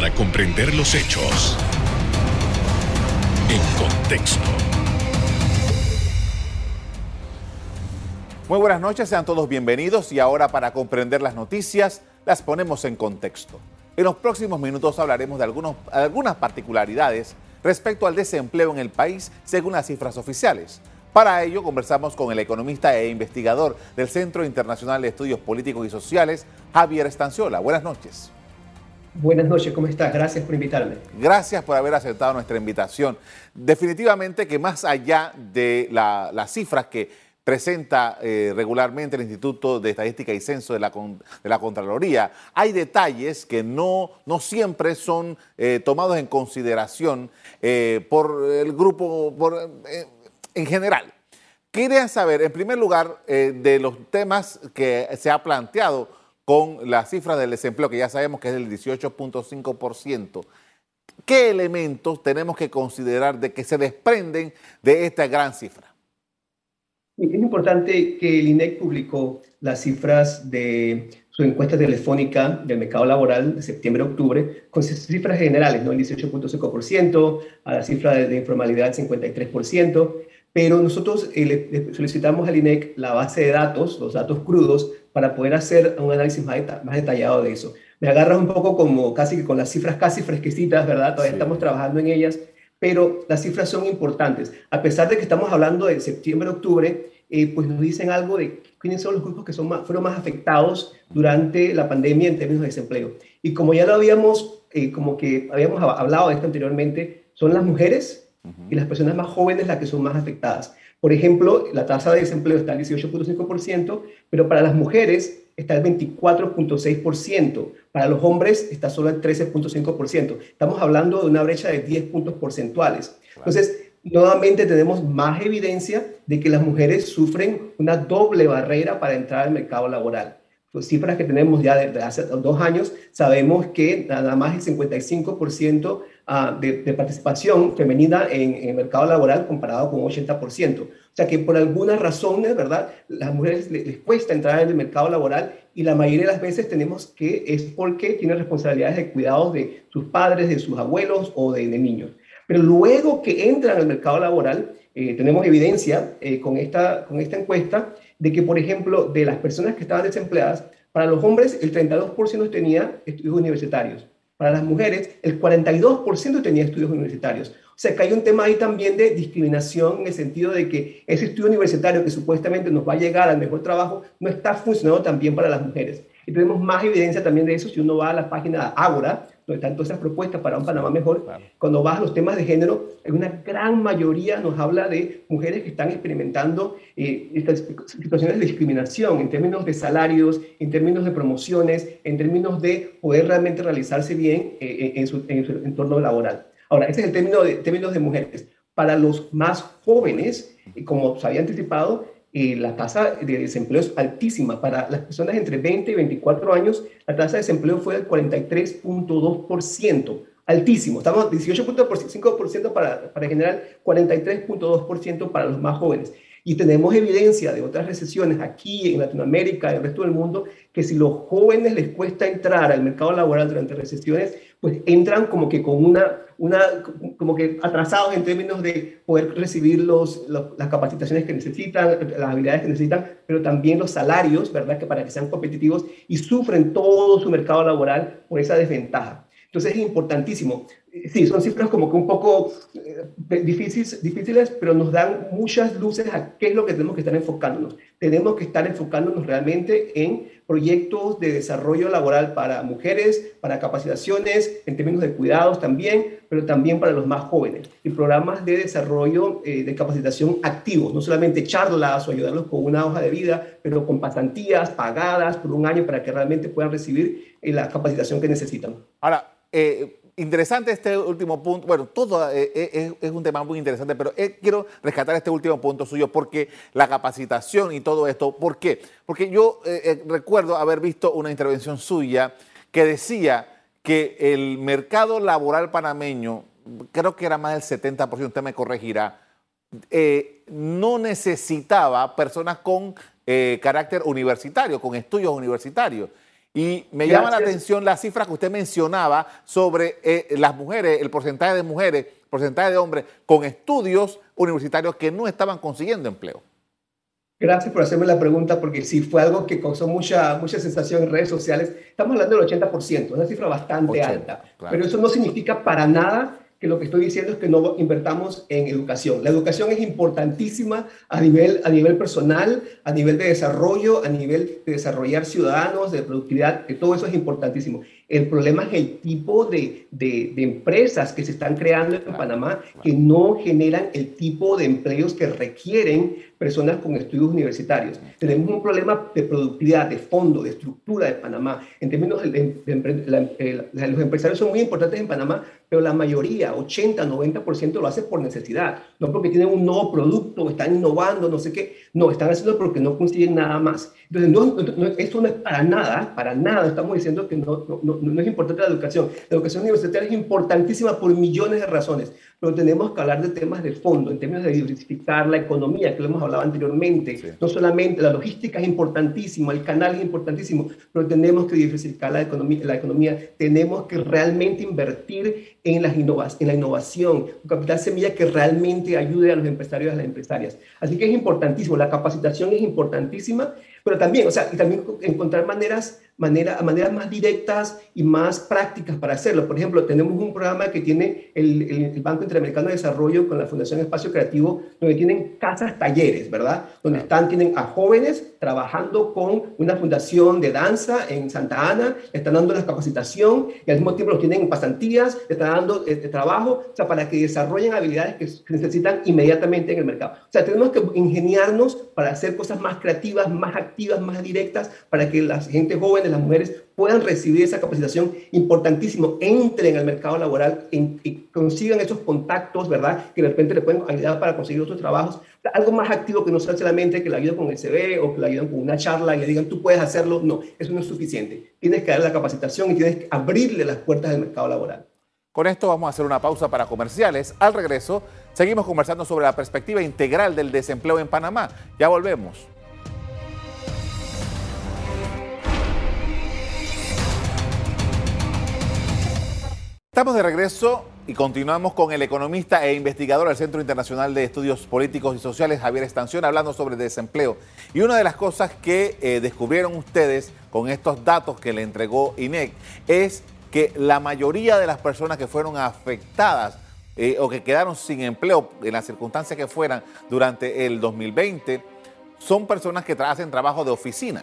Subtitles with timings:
[0.00, 1.58] para comprender los hechos
[3.50, 4.40] en contexto.
[8.48, 12.96] Muy buenas noches, sean todos bienvenidos y ahora para comprender las noticias las ponemos en
[12.96, 13.60] contexto.
[13.94, 19.30] En los próximos minutos hablaremos de algunos, algunas particularidades respecto al desempleo en el país
[19.44, 20.80] según las cifras oficiales.
[21.12, 25.90] Para ello conversamos con el economista e investigador del Centro Internacional de Estudios Políticos y
[25.90, 27.58] Sociales, Javier Estanciola.
[27.58, 28.32] Buenas noches.
[29.14, 30.14] Buenas noches, ¿cómo estás?
[30.14, 30.94] Gracias por invitarme.
[31.18, 33.18] Gracias por haber aceptado nuestra invitación.
[33.52, 37.10] Definitivamente que más allá de las cifras que
[37.42, 43.64] presenta eh, regularmente el Instituto de Estadística y Censo de la, Contraloría, hay detalles que
[43.64, 49.34] no, siempre son eh, tomados en consideración eh, por el grupo,
[50.54, 51.12] en general.
[51.72, 56.19] Quería saber, en primer lugar, de los temas que se ha planteado
[56.50, 60.44] con la cifra del desempleo, que ya sabemos que es del 18.5%.
[61.24, 64.52] ¿Qué elementos tenemos que considerar de que se desprenden
[64.82, 65.94] de esta gran cifra?
[67.16, 73.54] Es importante que el INEC publicó las cifras de su encuesta telefónica del mercado laboral
[73.54, 75.92] de septiembre-octubre con cifras generales, ¿no?
[75.92, 80.14] el 18.5%, a la cifra de, informalidad 53%,
[80.52, 85.34] pero nosotros eh, le, solicitamos al INEC la base de datos, los datos crudos, para
[85.34, 87.74] poder hacer un análisis más, más detallado de eso.
[88.00, 91.14] Me agarras un poco como casi que con las cifras casi fresquecitas, ¿verdad?
[91.14, 92.38] Todavía estamos trabajando en ellas,
[92.78, 94.52] pero las cifras son importantes.
[94.70, 99.02] A pesar de que estamos hablando de septiembre-octubre, eh, pues nos dicen algo de quiénes
[99.02, 102.68] son los grupos que son más, fueron más afectados durante la pandemia en términos de
[102.68, 103.12] desempleo.
[103.42, 107.62] Y como ya lo habíamos, eh, como que habíamos hablado de esto anteriormente, son las
[107.62, 108.29] mujeres
[108.70, 110.74] y las personas más jóvenes las que son más afectadas.
[111.00, 115.82] Por ejemplo, la tasa de desempleo está al 18.5%, pero para las mujeres está al
[115.82, 117.68] 24.6%.
[117.92, 120.38] Para los hombres está solo al 13.5%.
[120.40, 123.16] Estamos hablando de una brecha de 10 puntos porcentuales.
[123.36, 129.46] Entonces, nuevamente tenemos más evidencia de que las mujeres sufren una doble barrera para entrar
[129.46, 130.36] al mercado laboral.
[130.72, 136.02] Pues cifras que tenemos ya desde hace dos años, sabemos que nada más el 55%
[136.26, 140.80] ah, de, participación femenina en, el mercado laboral comparado con un 80%.
[140.80, 142.90] O sea que por algunas razones, ¿verdad?
[143.08, 146.68] Las mujeres les, cuesta entrar en el mercado laboral y la mayoría de las veces
[146.68, 151.52] tenemos que es porque tienen responsabilidades de cuidados de sus padres, de sus abuelos o
[151.52, 152.10] de niños.
[152.46, 157.36] Pero luego que entran al mercado laboral, eh, tenemos evidencia eh, con, esta, con esta
[157.36, 161.72] encuesta de que, por ejemplo, de las personas que estaban desempleadas, para los hombres el
[161.72, 164.06] 32% tenía estudios universitarios.
[164.40, 167.50] Para las mujeres, el 42% tenía estudios universitarios.
[167.50, 171.04] O sea, que hay un tema ahí también de discriminación en el sentido de que
[171.06, 175.02] ese estudio universitario que supuestamente nos va a llegar al mejor trabajo no está funcionando
[175.02, 176.04] tan bien para las mujeres.
[176.24, 179.28] Y tenemos más evidencia también de eso si uno va a la página de Ágora,
[179.46, 181.26] donde están todas esas propuestas para un Panamá mejor.
[181.58, 185.62] Cuando vas a los temas de género, en una gran mayoría nos habla de mujeres
[185.62, 191.10] que están experimentando eh, estas situaciones de discriminación en términos de salarios, en términos de
[191.10, 196.46] promociones, en términos de poder realmente realizarse bien eh, en, su, entorno laboral.
[196.68, 198.48] Ahora, ese es el término de, términos de mujeres.
[198.74, 204.60] Para los más jóvenes, como se había anticipado, la tasa de desempleo es altísima.
[204.60, 210.20] Para las personas entre 20 y 24 años, la tasa de desempleo fue del 43.2%,
[210.46, 210.98] altísimo.
[210.98, 216.12] Estamos 18.5% para, para general, 43.2% para los más jóvenes.
[216.44, 220.82] Y tenemos evidencia de otras recesiones aquí en Latinoamérica, en el resto del mundo, que
[220.82, 225.62] si los jóvenes les cuesta entrar al mercado laboral durante recesiones, pues entran como que
[225.62, 226.60] con una, una
[227.16, 232.62] como que atrasados en términos de poder recibir los, las capacitaciones que necesitan, las habilidades
[232.62, 234.78] que necesitan, pero también los salarios, ¿verdad?
[234.78, 239.26] Que para que sean competitivos y sufren todo su mercado laboral por esa desventaja.
[239.46, 240.68] Entonces es importantísimo.
[241.12, 243.06] Sí, son cifras como que un poco eh,
[243.44, 247.14] difíciles, difíciles, pero nos dan muchas luces a qué es lo que tenemos que estar
[247.14, 247.76] enfocándonos.
[247.98, 254.76] Tenemos que estar enfocándonos realmente en proyectos de desarrollo laboral para mujeres, para capacitaciones, en
[254.76, 257.70] términos de cuidados también, pero también para los más jóvenes.
[257.84, 262.84] Y programas de desarrollo eh, de capacitación activos, no solamente charlas o ayudarlos con una
[262.84, 267.36] hoja de vida, pero con pasantías pagadas por un año para que realmente puedan recibir
[267.40, 268.74] eh, la capacitación que necesitan.
[269.00, 271.66] Ahora, eh, interesante este último punto.
[271.66, 275.86] Bueno, todo eh, eh, es, un tema muy interesante, pero quiero rescatar este último punto
[275.86, 278.82] suyo porque la capacitación y todo esto, ¿por qué?
[279.06, 279.60] Porque yo
[280.06, 282.34] recuerdo haber visto una intervención suya
[282.70, 286.44] que decía que el mercado laboral panameño,
[286.92, 289.20] creo que era más del 70%, usted me corregirá,
[290.46, 292.94] no necesitaba personas con
[293.60, 296.10] carácter universitario, con estudios universitarios
[296.52, 301.08] Y me llama la atención la cifra que usted mencionaba sobre eh, las mujeres, el
[301.08, 306.42] porcentaje de mujeres, porcentaje de hombres con estudios universitarios que no estaban consiguiendo empleo.
[307.38, 311.10] Gracias por hacerme la pregunta, porque sí fue algo que causó mucha, mucha sensación en
[311.10, 311.72] redes sociales.
[311.88, 316.68] Estamos hablando del 80%, una cifra bastante alta, pero eso no significa para nada que
[316.68, 319.24] lo que estoy diciendo es que no invertamos en educación.
[319.24, 324.60] La educación es importantísima a nivel, a nivel personal, a nivel de desarrollo, a nivel
[324.66, 327.80] de desarrollar ciudadanos, de productividad, que todo eso es importantísimo.
[328.10, 332.92] El problema es el tipo de, de, empresas que se están creando en Panamá que
[332.92, 338.00] no generan el tipo de empleos que requieren personas con estudios universitarios.
[338.18, 341.62] Tenemos un problema de productividad, de fondo, de estructura de Panamá.
[341.78, 342.30] En términos de,
[342.66, 348.02] de los empresarios son muy importantes en Panamá, pero la mayoría, 80, 90% lo hace
[348.02, 352.28] por necesidad, no porque tienen un nuevo producto, están innovando, no sé qué, no, están
[352.28, 353.94] haciendo porque no consiguen nada más.
[354.12, 358.26] Entonces, no, esto no es para nada, para nada estamos diciendo que no, no, es
[358.26, 359.08] importante la educación.
[359.28, 363.62] La educación universitaria es importantísima por millones de razones, pero tenemos que hablar de temas
[363.62, 367.36] de fondo, en términos de diversificar la economía, que lo hemos hablado anteriormente.
[367.40, 372.22] No solamente la logística es importantísima, el canal es importantísimo, pero tenemos que diversificar la
[372.22, 375.94] economía, la economía tenemos que realmente invertir en, las
[376.40, 380.04] en la innovación, un capital semilla que realmente ayude a los empresarios y a las
[380.04, 380.58] empresarias.
[380.80, 383.54] Así que es importantísimo, la capacitación es importantísima,
[383.84, 388.96] pero también, o sea, y también encontrar maneras manera, maneras más directas y más prácticas
[388.96, 389.46] para hacerlo.
[389.46, 393.46] Por ejemplo, tenemos un programa que tiene el, el, Banco Interamericano de Desarrollo con la
[393.46, 396.66] Fundación Espacio Creativo, donde tienen casas talleres, ¿verdad?
[396.82, 402.34] Donde están, tienen a jóvenes trabajando con una fundación de danza en Santa Ana, están
[402.34, 406.64] dando la capacitación y al mismo tiempo los tienen en pasantías, están dando eh, trabajo,
[406.70, 410.12] o sea, para que desarrollen habilidades que, que necesitan inmediatamente en el mercado.
[410.12, 415.10] O sea, tenemos que ingeniarnos para hacer cosas más creativas, más activas, más directas, para
[415.10, 420.66] que la gente joven las mujeres puedan recibir esa capacitación importantísimo, entren al mercado laboral
[420.70, 423.12] y consigan esos contactos, ¿verdad?
[423.14, 425.20] Que de repente le pueden ayudar para conseguir otros trabajos.
[425.52, 428.20] Algo más activo que no sea solamente que la ayuden con el CV o que
[428.20, 430.20] la ayuden con una charla y le digan, tú puedes hacerlo.
[430.22, 431.54] No, eso no es suficiente.
[431.58, 434.86] Tienes que darle la capacitación y tienes que abrirle las puertas del mercado laboral.
[435.32, 437.34] Con esto vamos a hacer una pausa para comerciales.
[437.38, 438.02] Al regreso,
[438.32, 441.48] seguimos conversando sobre la perspectiva integral del desempleo en Panamá.
[441.78, 442.48] Ya volvemos.
[449.92, 454.64] Estamos de regreso y continuamos con el economista e investigador del Centro Internacional de Estudios
[454.68, 457.36] Políticos y Sociales, Javier Estancion, hablando sobre desempleo.
[457.74, 462.14] Y una de las cosas que eh, descubrieron ustedes con estos datos que le entregó
[462.16, 462.52] INEC
[462.86, 466.56] es que la mayoría de las personas que fueron afectadas
[466.96, 471.64] eh, o que quedaron sin empleo en las circunstancias que fueran durante el 2020
[472.20, 474.22] son personas que hacen trabajo de oficina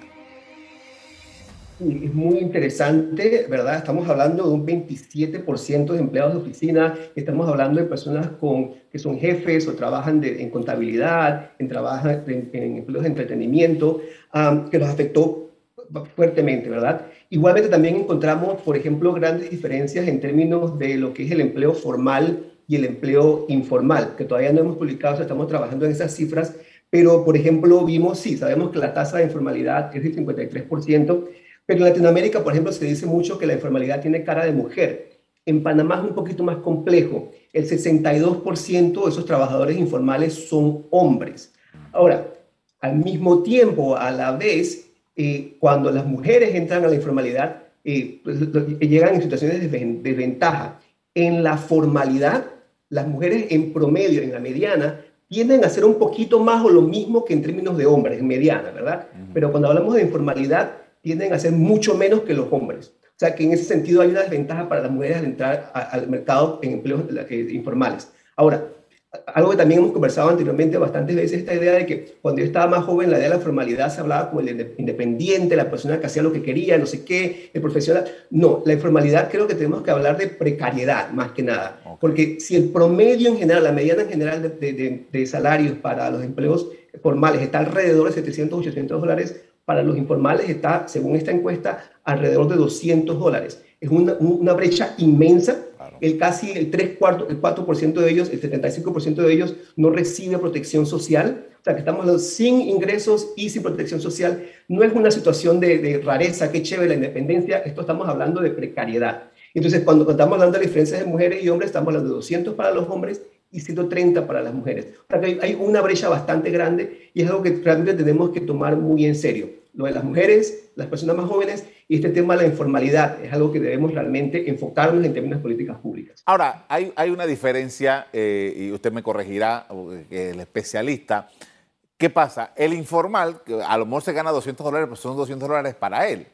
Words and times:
es 1.80 2.14
muy 2.14 2.40
interesante, 2.40 3.46
¿verdad? 3.50 3.78
Estamos 3.78 4.10
hablando 4.10 4.48
de 4.48 4.54
un 4.54 4.66
27% 4.66 5.94
de 5.94 6.00
empleados 6.00 6.34
de 6.34 6.40
oficina, 6.40 6.96
estamos 7.16 7.48
hablando 7.48 7.80
de 7.80 7.86
personas 7.86 8.30
con, 8.40 8.74
que 8.92 8.98
son 8.98 9.20
jefes 9.20 9.68
o 9.68 9.74
trabajan 9.74 10.24
en 10.24 10.50
contabilidad, 10.50 11.52
en, 11.60 11.68
trabajan 11.68 12.24
en, 12.28 12.78
empleos 12.78 13.04
de 13.04 13.10
entretenimiento, 13.10 14.02
que 14.72 14.80
los 14.80 14.90
afectó 14.90 15.52
fuertemente, 16.16 16.70
¿verdad? 16.70 17.06
Igualmente 17.30 17.70
también 17.70 17.96
encontramos, 17.96 18.62
por 18.62 18.76
ejemplo, 18.76 19.14
grandes 19.14 19.52
diferencias 19.52 20.08
en 20.08 20.20
términos 20.20 20.80
de 20.80 20.98
lo 20.98 21.14
que 21.14 21.26
es 21.26 21.32
el 21.32 21.42
empleo 21.42 21.74
formal 21.74 22.54
y 22.68 22.76
el 22.76 22.86
empleo 22.86 23.46
informal, 23.50 24.16
que 24.18 24.26
todavía 24.26 24.52
no 24.52 24.62
hemos 24.62 24.78
publicado, 24.78 25.22
estamos 25.22 25.48
trabajando 25.48 25.86
en 25.86 25.92
esas 25.92 26.14
cifras, 26.14 26.56
pero, 26.90 27.24
por 27.24 27.36
ejemplo, 27.38 27.86
vimos, 27.86 28.18
sí, 28.20 28.38
sabemos 28.38 28.72
que 28.72 28.80
la 28.80 28.94
tasa 28.94 29.18
de 29.18 29.26
informalidad 29.26 29.96
es 29.96 30.04
del 30.04 30.16
53%, 30.16 31.28
pero 31.68 31.80
en 31.80 31.90
Latinoamérica, 31.90 32.44
por 32.44 32.54
ejemplo, 32.54 32.72
se 32.72 32.86
dice 32.86 33.06
mucho 33.06 33.38
que 33.38 33.46
la 33.46 33.54
informalidad 33.54 34.02
tiene 34.02 34.24
cara 34.24 34.46
de 34.46 34.54
mujer. 34.54 35.10
En 35.46 35.62
Panamá 35.62 35.98
es 36.02 36.10
un 36.10 36.16
poquito 36.16 36.42
más 36.44 36.58
complejo. 36.58 37.32
El 37.52 37.70
62% 37.70 39.04
de 39.04 39.10
esos 39.10 39.26
trabajadores 39.26 39.78
informales 39.78 40.34
son 40.48 40.86
hombres. 40.92 41.54
Ahora, 41.92 42.34
al 42.80 42.96
mismo 42.96 43.44
tiempo, 43.44 43.98
a 43.98 44.12
la 44.12 44.32
vez, 44.32 44.90
eh, 45.18 45.58
cuando 45.60 45.92
las 45.92 46.06
mujeres 46.06 46.56
entran 46.56 46.86
a 46.86 46.88
la 46.88 46.96
informalidad, 46.96 47.64
eh, 47.84 48.22
pues, 48.24 48.40
llegan 48.80 49.16
en 49.16 49.22
situaciones 49.22 49.60
de 49.60 50.00
desventaja. 50.02 50.80
En 51.14 51.44
la 51.44 51.58
formalidad, 51.58 52.46
las 52.90 53.08
mujeres 53.08 53.48
en 53.50 53.74
promedio, 53.74 54.22
en 54.22 54.32
la 54.32 54.40
mediana, 54.40 55.02
tienden 55.28 55.66
a 55.66 55.68
hacer 55.68 55.84
un 55.84 55.96
poquito 55.96 56.40
más 56.40 56.64
o 56.64 56.70
lo 56.70 56.82
mismo 56.82 57.26
que 57.26 57.34
en 57.34 57.42
términos 57.42 57.78
de 57.78 57.86
hombres, 57.86 58.20
en 58.20 58.28
mediana, 58.28 58.72
¿verdad? 58.72 59.08
Pero 59.34 59.52
cuando 59.52 59.68
hablamos 59.68 59.96
de 59.96 60.04
informalidad, 60.04 60.87
tienden 61.08 61.32
a 61.32 61.40
ser 61.40 61.54
mucho 61.54 61.96
menos 61.96 62.24
que 62.24 62.34
los 62.34 62.48
hombres. 62.52 62.92
O 63.02 63.20
sea 63.20 63.34
que 63.34 63.46
en 63.46 63.54
ese 63.54 63.64
sentido 63.64 64.02
hay 64.02 64.10
una 64.10 64.24
desventaja 64.24 64.68
para 64.68 64.82
las 64.82 64.92
mujeres 64.92 65.18
al 65.18 65.26
entrar 65.26 65.72
al 65.74 66.10
mercado 66.10 66.60
en 66.62 66.74
empleos 66.74 67.04
eh, 67.30 67.48
informales. 67.52 68.10
Ahora, 68.36 68.68
algo 69.34 69.52
que 69.52 69.56
también 69.56 69.80
hemos 69.80 69.94
conversado 69.94 70.30
anteriormente 70.30 70.78
bastantes 70.78 71.16
veces, 71.16 71.40
esta 71.40 71.54
idea 71.54 71.72
de 71.76 71.86
que 71.86 72.18
cuando 72.22 72.42
yo 72.42 72.46
estaba 72.46 72.68
más 72.68 72.84
joven, 72.84 73.10
la 73.10 73.20
idea 73.20 73.30
de 73.30 73.36
la 73.36 73.42
formalidad 73.42 73.90
se 73.90 74.02
hablaba 74.02 74.30
como 74.30 74.42
el 74.42 74.74
independiente, 74.78 75.56
la 75.56 75.72
persona 75.72 75.98
que 75.98 76.08
hacía 76.08 76.22
lo 76.22 76.34
que 76.34 76.44
quería, 76.44 76.78
no 76.78 76.86
sé 76.86 77.06
qué, 77.06 77.52
el 77.54 77.62
profesional. 77.62 78.04
No, 78.30 78.62
la 78.66 78.74
informalidad 78.74 79.32
creo 79.32 79.48
que 79.48 79.56
tenemos 79.56 79.82
que 79.82 79.92
hablar 79.92 80.18
de 80.18 80.28
precariedad 80.28 81.10
más 81.12 81.32
que 81.32 81.42
nada. 81.42 81.80
Porque 82.02 82.42
si 82.42 82.58
el 82.58 82.66
promedio 82.66 83.30
en 83.30 83.38
general, 83.38 83.64
la 83.64 83.72
mediana 83.72 84.02
en 84.02 84.10
general 84.10 84.42
de, 84.42 84.74
de, 84.74 85.06
de 85.10 85.26
salarios 85.26 85.78
para 85.78 86.12
los 86.12 86.22
empleos 86.22 86.68
formales 87.02 87.42
está 87.42 87.60
alrededor 87.60 88.10
de 88.10 88.14
700, 88.14 88.60
800 88.60 89.02
dólares, 89.02 89.42
para 89.68 89.84
los 89.84 89.98
informales 89.98 90.50
está, 90.50 90.88
según 90.88 91.18
esta 91.18 91.30
encuesta, 91.30 91.84
alrededor 92.06 92.48
de 92.48 92.56
200 92.56 93.20
dólares. 93.20 93.62
Es 93.82 93.90
una, 93.90 94.14
una 94.14 94.54
brecha 94.54 94.96
inmensa. 94.98 95.62
El 96.00 96.18
casi 96.18 96.52
el 96.52 96.72
3 96.72 96.98
cuartos, 96.98 97.30
el 97.30 97.42
4% 97.42 97.94
de 97.96 98.10
ellos, 98.10 98.30
el 98.30 98.42
75% 98.42 99.16
de 99.16 99.34
ellos 99.34 99.56
no 99.76 99.90
recibe 99.90 100.38
protección 100.38 100.86
social. 100.86 101.48
O 101.60 101.64
sea, 101.66 101.74
que 101.74 101.80
estamos 101.80 102.24
sin 102.24 102.62
ingresos 102.62 103.34
y 103.36 103.50
sin 103.50 103.62
protección 103.62 104.00
social. 104.00 104.46
No 104.70 104.84
es 104.84 104.94
una 104.94 105.12
situación 105.12 105.60
de, 105.60 105.80
de 105.80 105.98
rareza, 105.98 106.50
qué 106.50 106.64
chévere 106.64 106.88
la 106.88 106.96
independencia. 106.96 107.58
Esto 107.58 107.82
estamos 107.82 108.08
hablando 108.08 108.40
de 108.40 108.52
precariedad. 108.52 109.32
Entonces, 109.54 109.82
cuando 109.82 110.10
estamos 110.10 110.36
hablando 110.36 110.60
de 110.60 110.66
diferencias 110.66 111.02
de 111.02 111.06
mujeres 111.06 111.44
y 111.44 111.50
hombres, 111.50 111.72
estamos 111.72 111.90
hablando 111.90 112.08
de 112.08 112.16
200 112.16 112.54
para 112.54 112.72
los 112.72 112.88
hombres 112.88 113.22
y 113.52 113.60
130 113.62 114.28
para 114.28 114.42
las 114.42 114.54
mujeres. 114.54 114.88
O 115.02 115.06
sea, 115.10 115.22
que 115.22 115.40
hay 115.42 115.56
una 115.60 115.82
brecha 115.82 116.10
bastante 116.10 116.52
grande 116.52 117.12
y 117.14 117.22
es 117.22 117.30
algo 117.30 117.42
que 117.42 117.52
realmente 117.64 117.94
tenemos 117.94 118.32
que 118.32 118.42
tomar 118.42 118.76
muy 118.76 119.06
en 119.06 119.16
serio. 119.16 119.50
lo 119.74 119.86
de 119.86 119.92
las 119.92 120.04
mujeres, 120.04 120.72
las 120.76 120.88
personas 120.88 121.16
más 121.16 121.28
jóvenes 121.28 121.66
y 121.88 121.98
este 121.98 122.10
tema 122.10 122.36
de 122.36 122.44
la 122.44 122.48
informalidad. 122.48 123.24
Es 123.24 123.32
algo 123.32 123.52
que 123.52 123.60
debemos 123.60 123.94
realmente 123.94 124.50
enfocarnos 124.50 125.06
en 125.06 125.14
términos 125.14 125.38
de 125.38 125.44
políticas 125.44 125.78
públicas. 125.78 126.24
Ahora, 126.26 126.66
hay, 126.68 126.92
hay 126.96 127.12
una 127.12 127.28
diferencia, 127.28 128.08
eh, 128.12 128.54
y 128.58 128.72
usted 128.72 128.92
me 128.92 129.04
corregirá, 129.04 129.68
el 130.10 130.40
especialista. 130.40 131.30
¿Qué 131.98 132.10
pasa? 132.10 132.54
El 132.56 132.74
informal, 132.74 133.42
a 133.68 133.78
lo 133.78 133.86
mejor 133.86 134.02
se 134.02 134.14
gana 134.14 134.32
200 134.32 134.64
dólares, 134.64 134.88
pues 134.88 135.00
son 135.00 135.16
200 135.16 135.48
dólares 135.48 135.76
para 135.76 136.08
él. 136.08 136.26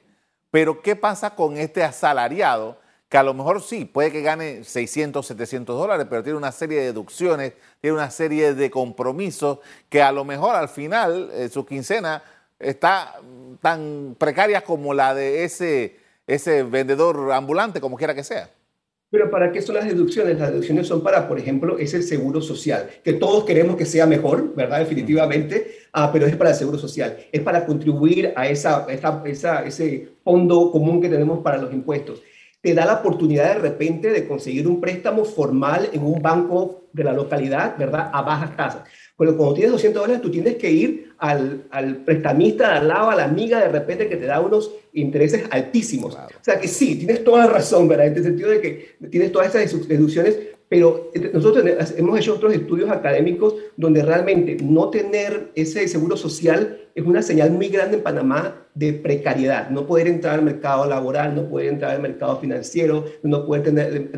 Pero 0.49 0.81
¿qué 0.81 0.95
pasa 0.95 1.35
con 1.35 1.57
este 1.57 1.83
asalariado? 1.83 2.77
Que 3.13 3.19
a 3.19 3.21
lo 3.21 3.35
mejor 3.35 3.61
sí, 3.61 3.85
puede 3.85 4.11
que 4.11 4.23
gane 4.23 4.63
600, 4.63 5.23
700 5.23 5.77
dólares, 5.77 6.07
pero 6.09 6.23
tiene 6.23 6.35
una 6.35 6.51
serie 6.51 6.79
de 6.79 6.85
deducciones, 6.85 7.53
tiene 7.79 7.95
una 7.95 8.09
serie 8.09 8.55
de 8.55 8.71
compromisos 8.71 9.59
que 9.87 10.01
a 10.01 10.11
lo 10.11 10.25
mejor 10.25 10.55
al 10.55 10.67
final 10.67 11.29
eh, 11.31 11.47
su 11.47 11.63
quincena 11.63 12.23
está 12.57 13.21
tan 13.61 14.15
precaria 14.17 14.61
como 14.61 14.95
la 14.95 15.13
de 15.13 15.43
ese, 15.43 15.95
ese 16.25 16.63
vendedor 16.63 17.31
ambulante, 17.31 17.79
como 17.79 17.97
quiera 17.97 18.15
que 18.15 18.23
sea. 18.23 18.49
Pero 19.11 19.29
¿para 19.29 19.51
qué 19.51 19.61
son 19.61 19.75
las 19.75 19.85
deducciones? 19.85 20.39
Las 20.39 20.49
deducciones 20.49 20.87
son 20.87 21.03
para, 21.03 21.27
por 21.27 21.37
ejemplo, 21.37 21.77
ese 21.77 22.01
seguro 22.01 22.41
social, 22.41 22.89
que 23.03 23.13
todos 23.13 23.45
queremos 23.45 23.75
que 23.75 23.85
sea 23.85 24.07
mejor, 24.07 24.55
¿verdad? 24.55 24.79
Definitivamente, 24.79 25.81
ah, 25.91 26.09
pero 26.11 26.25
es 26.25 26.35
para 26.35 26.49
el 26.49 26.55
seguro 26.55 26.79
social, 26.79 27.15
es 27.31 27.41
para 27.41 27.63
contribuir 27.67 28.33
a 28.35 28.47
esa, 28.47 28.87
esa, 28.89 29.63
ese 29.63 30.15
fondo 30.23 30.71
común 30.71 30.99
que 30.99 31.09
tenemos 31.09 31.43
para 31.43 31.59
los 31.59 31.71
impuestos 31.71 32.23
te 32.63 32.73
da 32.73 32.85
la 32.85 32.93
oportunidad 32.93 33.55
de 33.55 33.59
repente 33.59 34.09
de 34.09 34.25
conseguir 34.25 34.69
un 34.69 34.79
préstamo 34.79 35.25
formal 35.25 35.89
en 35.91 36.01
un 36.01 36.21
banco 36.21 36.85
de 36.93 37.03
la 37.03 37.11
localidad, 37.11 37.77
¿verdad? 37.77 38.09
A 38.13 38.21
bajas 38.21 38.55
tasas. 38.55 38.83
Pero 39.17 39.35
cuando 39.35 39.55
tienes 39.55 39.73
200 39.73 40.01
dólares, 40.01 40.21
tú 40.21 40.31
tienes 40.31 40.55
que 40.55 40.71
ir 40.71 41.13
al, 41.17 41.65
al 41.71 41.97
prestamista 41.97 42.69
de 42.69 42.77
al 42.77 42.87
lado, 42.87 43.09
a 43.09 43.15
la 43.17 43.25
amiga 43.25 43.59
de 43.59 43.67
repente 43.67 44.07
que 44.07 44.15
te 44.15 44.27
da 44.27 44.39
unos 44.39 44.71
intereses 44.93 45.43
altísimos. 45.51 46.15
O 46.15 46.43
sea 46.43 46.57
que 46.57 46.69
sí, 46.69 46.95
tienes 46.95 47.25
toda 47.25 47.47
la 47.47 47.51
razón, 47.51 47.89
¿verdad? 47.89 48.07
En 48.07 48.15
el 48.15 48.23
sentido 48.23 48.49
de 48.49 48.61
que 48.61 48.95
tienes 49.09 49.33
todas 49.33 49.53
esas 49.53 49.85
deducciones 49.85 50.37
pero 50.73 51.11
nosotros 51.31 51.63
hemos 51.97 52.17
hecho 52.17 52.33
otros 52.33 52.51
estudios 52.51 52.89
académicos 52.89 53.53
donde 53.77 54.01
realmente 54.01 54.57
no 54.59 54.89
tener 54.89 55.51
ese 55.53 55.87
seguro 55.87 56.17
social 56.17 56.89
es 56.95 57.05
una 57.05 57.21
señal 57.21 57.51
muy 57.51 57.67
grande 57.67 57.97
en 57.97 58.01
Panamá 58.01 58.65
de 58.73 58.93
precariedad, 58.93 59.69
no 59.69 59.85
poder 59.85 60.07
entrar 60.07 60.33
al 60.33 60.41
mercado 60.41 60.87
laboral, 60.87 61.35
no 61.35 61.47
poder 61.47 61.67
entrar 61.67 61.91
al 61.91 62.01
mercado 62.01 62.39
financiero, 62.39 63.05
no 63.21 63.45
poder 63.45 63.61
tener, 63.61 64.09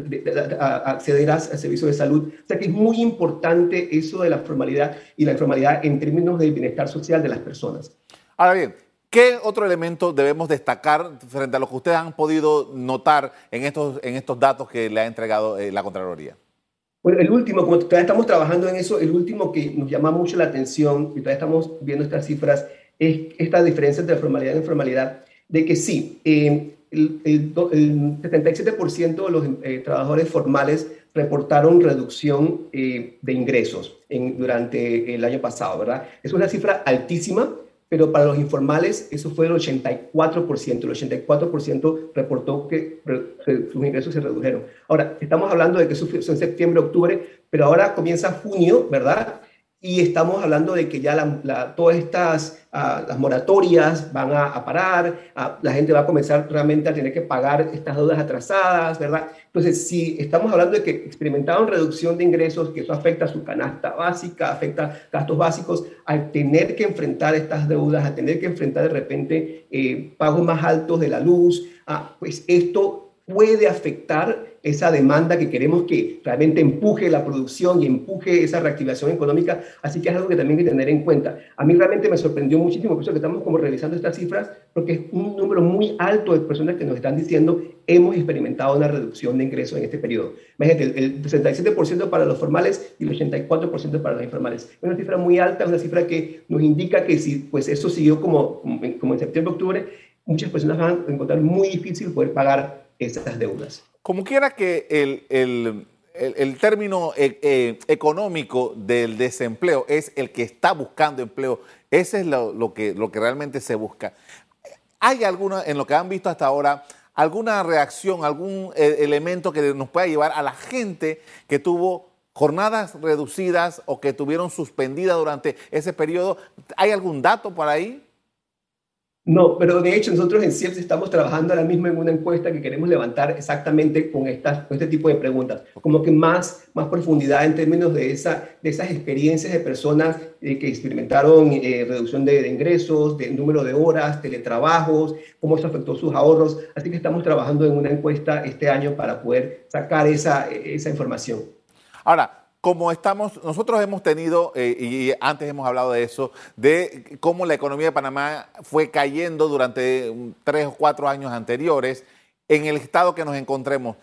acceder 0.85 1.29
a, 1.29 1.41
servicios 1.41 1.91
de 1.91 1.93
salud. 1.93 2.29
O 2.29 2.47
sea 2.47 2.57
que 2.57 2.67
es 2.67 2.71
muy 2.71 3.01
importante 3.01 3.89
eso 3.91 4.23
de 4.23 4.29
la 4.29 4.37
formalidad 4.37 4.95
y 5.17 5.25
la 5.25 5.33
informalidad 5.33 5.85
en 5.85 5.99
términos 5.99 6.39
del 6.39 6.53
bienestar 6.53 6.87
social 6.87 7.21
de 7.21 7.27
las 7.27 7.39
personas. 7.39 7.91
Ahora 8.37 8.53
bien, 8.53 8.75
¿Qué 9.09 9.39
otro 9.41 9.65
elemento 9.65 10.11
debemos 10.11 10.49
destacar 10.49 11.19
frente 11.29 11.55
a 11.55 11.59
lo 11.61 11.69
que 11.69 11.75
ustedes 11.75 11.95
han 11.95 12.11
podido 12.11 12.71
notar 12.73 13.31
en 13.49 13.63
estos, 13.63 13.97
en 14.03 14.15
estos 14.15 14.37
datos 14.37 14.67
que 14.67 14.89
le 14.89 14.99
ha 14.99 15.05
entregado 15.05 15.57
eh, 15.57 15.71
la 15.71 15.83
Contraloría? 15.83 16.35
Bueno, 17.05 17.19
el 17.19 17.29
último, 17.29 17.63
como 17.63 17.77
todavía 17.77 17.99
estamos 17.99 18.25
trabajando 18.25 18.67
en 18.67 18.77
eso, 18.77 18.99
el 18.99 19.11
último 19.11 19.51
que 19.51 19.69
nos 19.69 19.87
llama 19.87 20.09
mucho 20.09 20.37
la 20.37 20.45
atención, 20.45 21.11
y 21.11 21.19
todavía 21.19 21.33
estamos 21.33 21.73
viendo 21.81 22.03
estas 22.03 22.25
cifras, 22.25 22.65
es 22.97 23.27
esta 23.37 23.63
diferencia 23.63 24.01
entre 24.01 24.15
formalidad 24.15 24.55
e 24.55 24.57
informalidad, 24.57 25.23
de 25.47 25.65
que 25.65 25.75
sí, 25.75 26.19
eh, 26.25 26.73
el, 26.89 27.53
77% 27.53 29.23
de 29.23 29.31
los 29.31 29.47
eh, 29.61 29.81
trabajadores 29.85 30.29
formales 30.29 30.87
reportaron 31.13 31.79
reducción 31.79 32.61
eh, 32.73 33.19
de 33.21 33.33
ingresos 33.33 33.99
en, 34.09 34.39
durante 34.39 35.13
el 35.13 35.23
año 35.25 35.39
pasado, 35.39 35.77
¿verdad? 35.77 36.07
Es 36.23 36.33
una 36.33 36.49
cifra 36.49 36.81
altísima, 36.87 37.53
pero 37.95 38.11
para 38.11 38.25
los 38.25 38.37
informales 38.37 39.07
eso 39.09 39.29
fue 39.29 39.45
el 39.45 39.53
84%. 39.53 40.83
El 40.83 41.25
84% 41.25 42.09
reportó 42.13 42.67
que 42.67 42.99
sus 43.45 43.75
ingresos 43.75 44.13
se 44.13 44.19
redujeron. 44.19 44.63
Ahora, 44.89 45.17
estamos 45.21 45.49
hablando 45.49 45.79
de 45.79 45.87
que 45.87 45.93
eso 45.93 46.05
fue 46.05 46.19
en 46.19 46.37
septiembre, 46.37 46.81
octubre, 46.81 47.25
pero 47.49 47.63
ahora 47.63 47.95
comienza 47.95 48.33
junio, 48.33 48.89
¿verdad? 48.91 49.39
Y 49.85 50.01
estamos 50.01 50.41
hablando 50.41 50.73
de 50.73 50.89
que 50.89 50.99
ya 50.99 51.15
todas 51.75 51.97
estas 51.97 52.65
ah, 52.71 53.05
las 53.07 53.19
moratorias 53.19 54.11
van 54.11 54.33
a, 54.33 54.65
parar, 54.65 55.15
ah, 55.35 55.59
la 55.61 55.73
gente 55.73 55.93
va 55.93 55.99
a 55.99 56.05
comenzar 56.07 56.47
realmente 56.49 56.89
a 56.89 56.93
tener 56.93 57.13
que 57.13 57.21
pagar 57.21 57.69
estas 57.71 57.95
deudas 57.95 58.17
atrasadas, 58.17 58.97
¿verdad? 58.97 59.27
Entonces, 59.45 59.87
si 59.87 60.17
estamos 60.19 60.51
hablando 60.51 60.75
de 60.75 60.81
que 60.81 60.89
experimentaron 60.89 61.67
reducción 61.67 62.17
de 62.17 62.23
ingresos, 62.23 62.69
que 62.69 62.79
eso 62.79 62.93
afecta 62.93 63.25
a 63.25 63.27
su 63.27 63.43
canasta 63.43 63.91
básica, 63.91 64.51
afecta 64.51 65.03
gastos 65.11 65.37
básicos, 65.37 65.83
al 66.05 66.31
tener 66.31 66.75
que 66.75 66.85
enfrentar 66.85 67.35
estas 67.35 67.69
deudas, 67.69 68.07
a 68.07 68.15
tener 68.15 68.39
que 68.39 68.47
enfrentar 68.47 68.83
de 68.83 68.89
repente 68.89 69.67
eh, 69.69 70.15
pagos 70.17 70.41
más 70.41 70.63
altos 70.63 70.99
de 70.99 71.09
la 71.09 71.19
luz, 71.19 71.63
ah, 71.85 72.15
pues 72.19 72.43
esto 72.47 73.04
puede 73.25 73.67
afectar 73.67 74.45
esa 74.61 74.91
demanda 74.91 75.37
que 75.37 75.49
queremos 75.49 75.83
que 75.83 76.21
realmente 76.23 76.59
empuje 76.59 77.09
la 77.09 77.23
producción 77.23 77.83
y 77.83 77.85
empuje 77.85 78.43
esa 78.43 78.59
reactivación 78.59 79.11
económica. 79.11 79.61
Así 79.83 80.01
que 80.01 80.09
es 80.09 80.15
algo 80.15 80.27
que 80.27 80.35
también 80.35 80.57
hay 80.57 80.65
que 80.65 80.71
tener 80.71 80.89
en 80.89 81.03
cuenta. 81.03 81.37
A 81.55 81.63
mí 81.63 81.75
realmente 81.75 82.09
me 82.09 82.17
sorprendió 82.17 82.57
muchísimo, 82.57 82.93
por 82.93 83.03
eso 83.03 83.11
que 83.11 83.19
estamos 83.19 83.43
como 83.43 83.59
revisando 83.59 83.95
estas 83.95 84.15
cifras, 84.15 84.49
porque 84.73 84.91
es 84.93 84.99
un 85.11 85.35
número 85.37 85.61
muy 85.61 85.95
alto 85.99 86.33
de 86.33 86.39
personas 86.39 86.75
que 86.77 86.85
nos 86.85 86.95
están 86.95 87.15
diciendo 87.15 87.61
hemos 87.87 88.15
experimentado 88.15 88.75
una 88.75 88.87
reducción 88.87 89.37
de 89.37 89.43
ingresos 89.43 89.77
en 89.77 89.85
este 89.85 89.99
periodo. 89.99 90.33
Imagínate, 90.57 90.97
el 90.97 91.21
67% 91.21 92.09
para 92.09 92.25
los 92.25 92.39
formales 92.39 92.95
y 92.97 93.03
el 93.03 93.11
84% 93.11 94.01
para 94.01 94.15
los 94.15 94.23
informales. 94.23 94.63
Es 94.63 94.77
una 94.81 94.95
cifra 94.95 95.17
muy 95.17 95.37
alta, 95.37 95.63
es 95.63 95.69
una 95.69 95.79
cifra 95.79 96.07
que 96.07 96.41
nos 96.47 96.63
indica 96.63 97.05
que 97.05 97.19
si 97.19 97.35
pues 97.35 97.67
eso 97.67 97.89
siguió 97.89 98.19
como, 98.19 98.61
como 98.99 99.13
en 99.13 99.19
septiembre-octubre, 99.19 99.85
muchas 100.25 100.49
personas 100.49 100.79
van 100.79 101.05
a 101.07 101.11
encontrar 101.11 101.39
muy 101.41 101.69
difícil 101.69 102.11
poder 102.11 102.33
pagar 102.33 102.84
esas 102.99 103.37
deudas. 103.37 103.83
Como 104.01 104.23
quiera 104.23 104.51
que 104.51 104.85
el, 104.89 106.57
término 106.59 107.11
eh, 107.17 107.39
eh, 107.41 107.79
económico 107.87 108.73
del 108.75 109.17
desempleo 109.17 109.85
es 109.87 110.11
el 110.15 110.31
que 110.31 110.43
está 110.43 110.73
buscando 110.73 111.23
empleo, 111.23 111.61
ese 111.89 112.19
es 112.19 112.25
lo, 112.27 112.73
que, 112.73 112.93
lo 112.93 113.11
que 113.11 113.19
realmente 113.19 113.59
se 113.61 113.75
busca. 113.75 114.13
¿Hay 114.99 115.23
alguna, 115.23 115.63
en 115.65 115.77
lo 115.77 115.87
que 115.87 115.95
han 115.95 116.07
visto 116.07 116.29
hasta 116.29 116.45
ahora, 116.45 116.85
alguna 117.15 117.63
reacción, 117.63 118.23
algún 118.23 118.71
eh, 118.75 118.97
elemento 118.99 119.51
que 119.51 119.73
nos 119.73 119.89
pueda 119.89 120.07
llevar 120.07 120.31
a 120.33 120.43
la 120.43 120.53
gente 120.53 121.21
que 121.47 121.57
tuvo 121.57 122.09
jornadas 122.33 122.93
reducidas 123.01 123.81
o 123.85 123.99
que 123.99 124.13
tuvieron 124.13 124.51
suspendida 124.51 125.15
durante 125.15 125.55
ese 125.71 125.93
periodo? 125.93 126.37
¿Hay 126.77 126.91
algún 126.91 127.21
dato 127.21 127.55
por 127.55 127.67
ahí? 127.67 128.04
No, 129.27 129.57
pero 129.57 129.81
de 129.81 129.95
hecho 129.95 130.11
nosotros 130.11 130.43
en 130.43 130.51
CIEPS 130.51 130.77
estamos 130.77 131.09
trabajando 131.09 131.51
ahora 131.51 131.65
mismo 131.65 131.87
en 131.87 131.97
una 131.97 132.11
encuesta 132.11 132.51
que 132.51 132.61
queremos 132.61 132.87
levantar 132.87 133.31
exactamente 133.31 134.11
con, 134.11 134.27
estas, 134.27 134.69
este 134.69 134.85
tipo 134.85 135.09
de 135.09 135.15
preguntas, 135.15 135.63
como 135.81 136.03
que 136.03 136.11
más, 136.11 136.65
más 136.75 136.89
profundidad 136.89 137.43
en 137.43 137.55
términos 137.55 137.91
de, 137.95 138.11
esa, 138.11 138.47
de 138.61 138.69
esas 138.69 138.91
experiencias 138.91 139.51
de 139.51 139.59
personas 139.61 140.17
eh, 140.41 140.59
que 140.59 140.67
experimentaron 140.67 141.51
eh, 141.53 141.87
reducción 141.89 142.23
de, 142.23 142.47
ingresos, 142.47 143.17
de 143.17 143.31
número 143.31 143.63
de 143.63 143.73
horas, 143.73 144.21
teletrabajos, 144.21 145.15
cómo 145.39 145.57
eso 145.57 145.65
afectó 145.65 145.95
sus 145.95 146.13
ahorros. 146.13 146.59
Así 146.75 146.91
que 146.91 146.97
estamos 146.97 147.23
trabajando 147.23 147.65
en 147.65 147.75
una 147.75 147.89
encuesta 147.89 148.45
este 148.45 148.69
año 148.69 148.95
para 148.95 149.23
poder 149.23 149.65
sacar 149.69 150.05
esa, 150.05 150.47
esa 150.51 150.91
información. 150.91 151.45
Ahora, 152.03 152.44
como 152.65 152.91
estamos, 152.91 153.43
nosotros 153.43 153.79
hemos 153.79 154.01
tenido, 154.01 154.51
eh, 154.55 154.75
y 154.79 155.13
antes 155.21 155.47
hemos 155.47 155.67
hablado 155.67 155.91
de 155.91 156.01
eso, 156.01 156.31
de 156.55 157.15
cómo 157.19 157.45
la 157.45 157.53
economía 157.53 157.85
de 157.85 157.91
Panamá 157.91 158.49
fue 158.63 158.89
cayendo 158.89 159.47
durante 159.47 160.11
tres 160.43 160.65
o 160.65 160.71
cuatro 160.71 161.07
años 161.07 161.31
anteriores 161.31 162.05
en 162.47 162.65
el 162.65 162.77
estado 162.77 163.13
que 163.13 163.23
nos, 163.23 163.35
encontremos, 163.35 163.97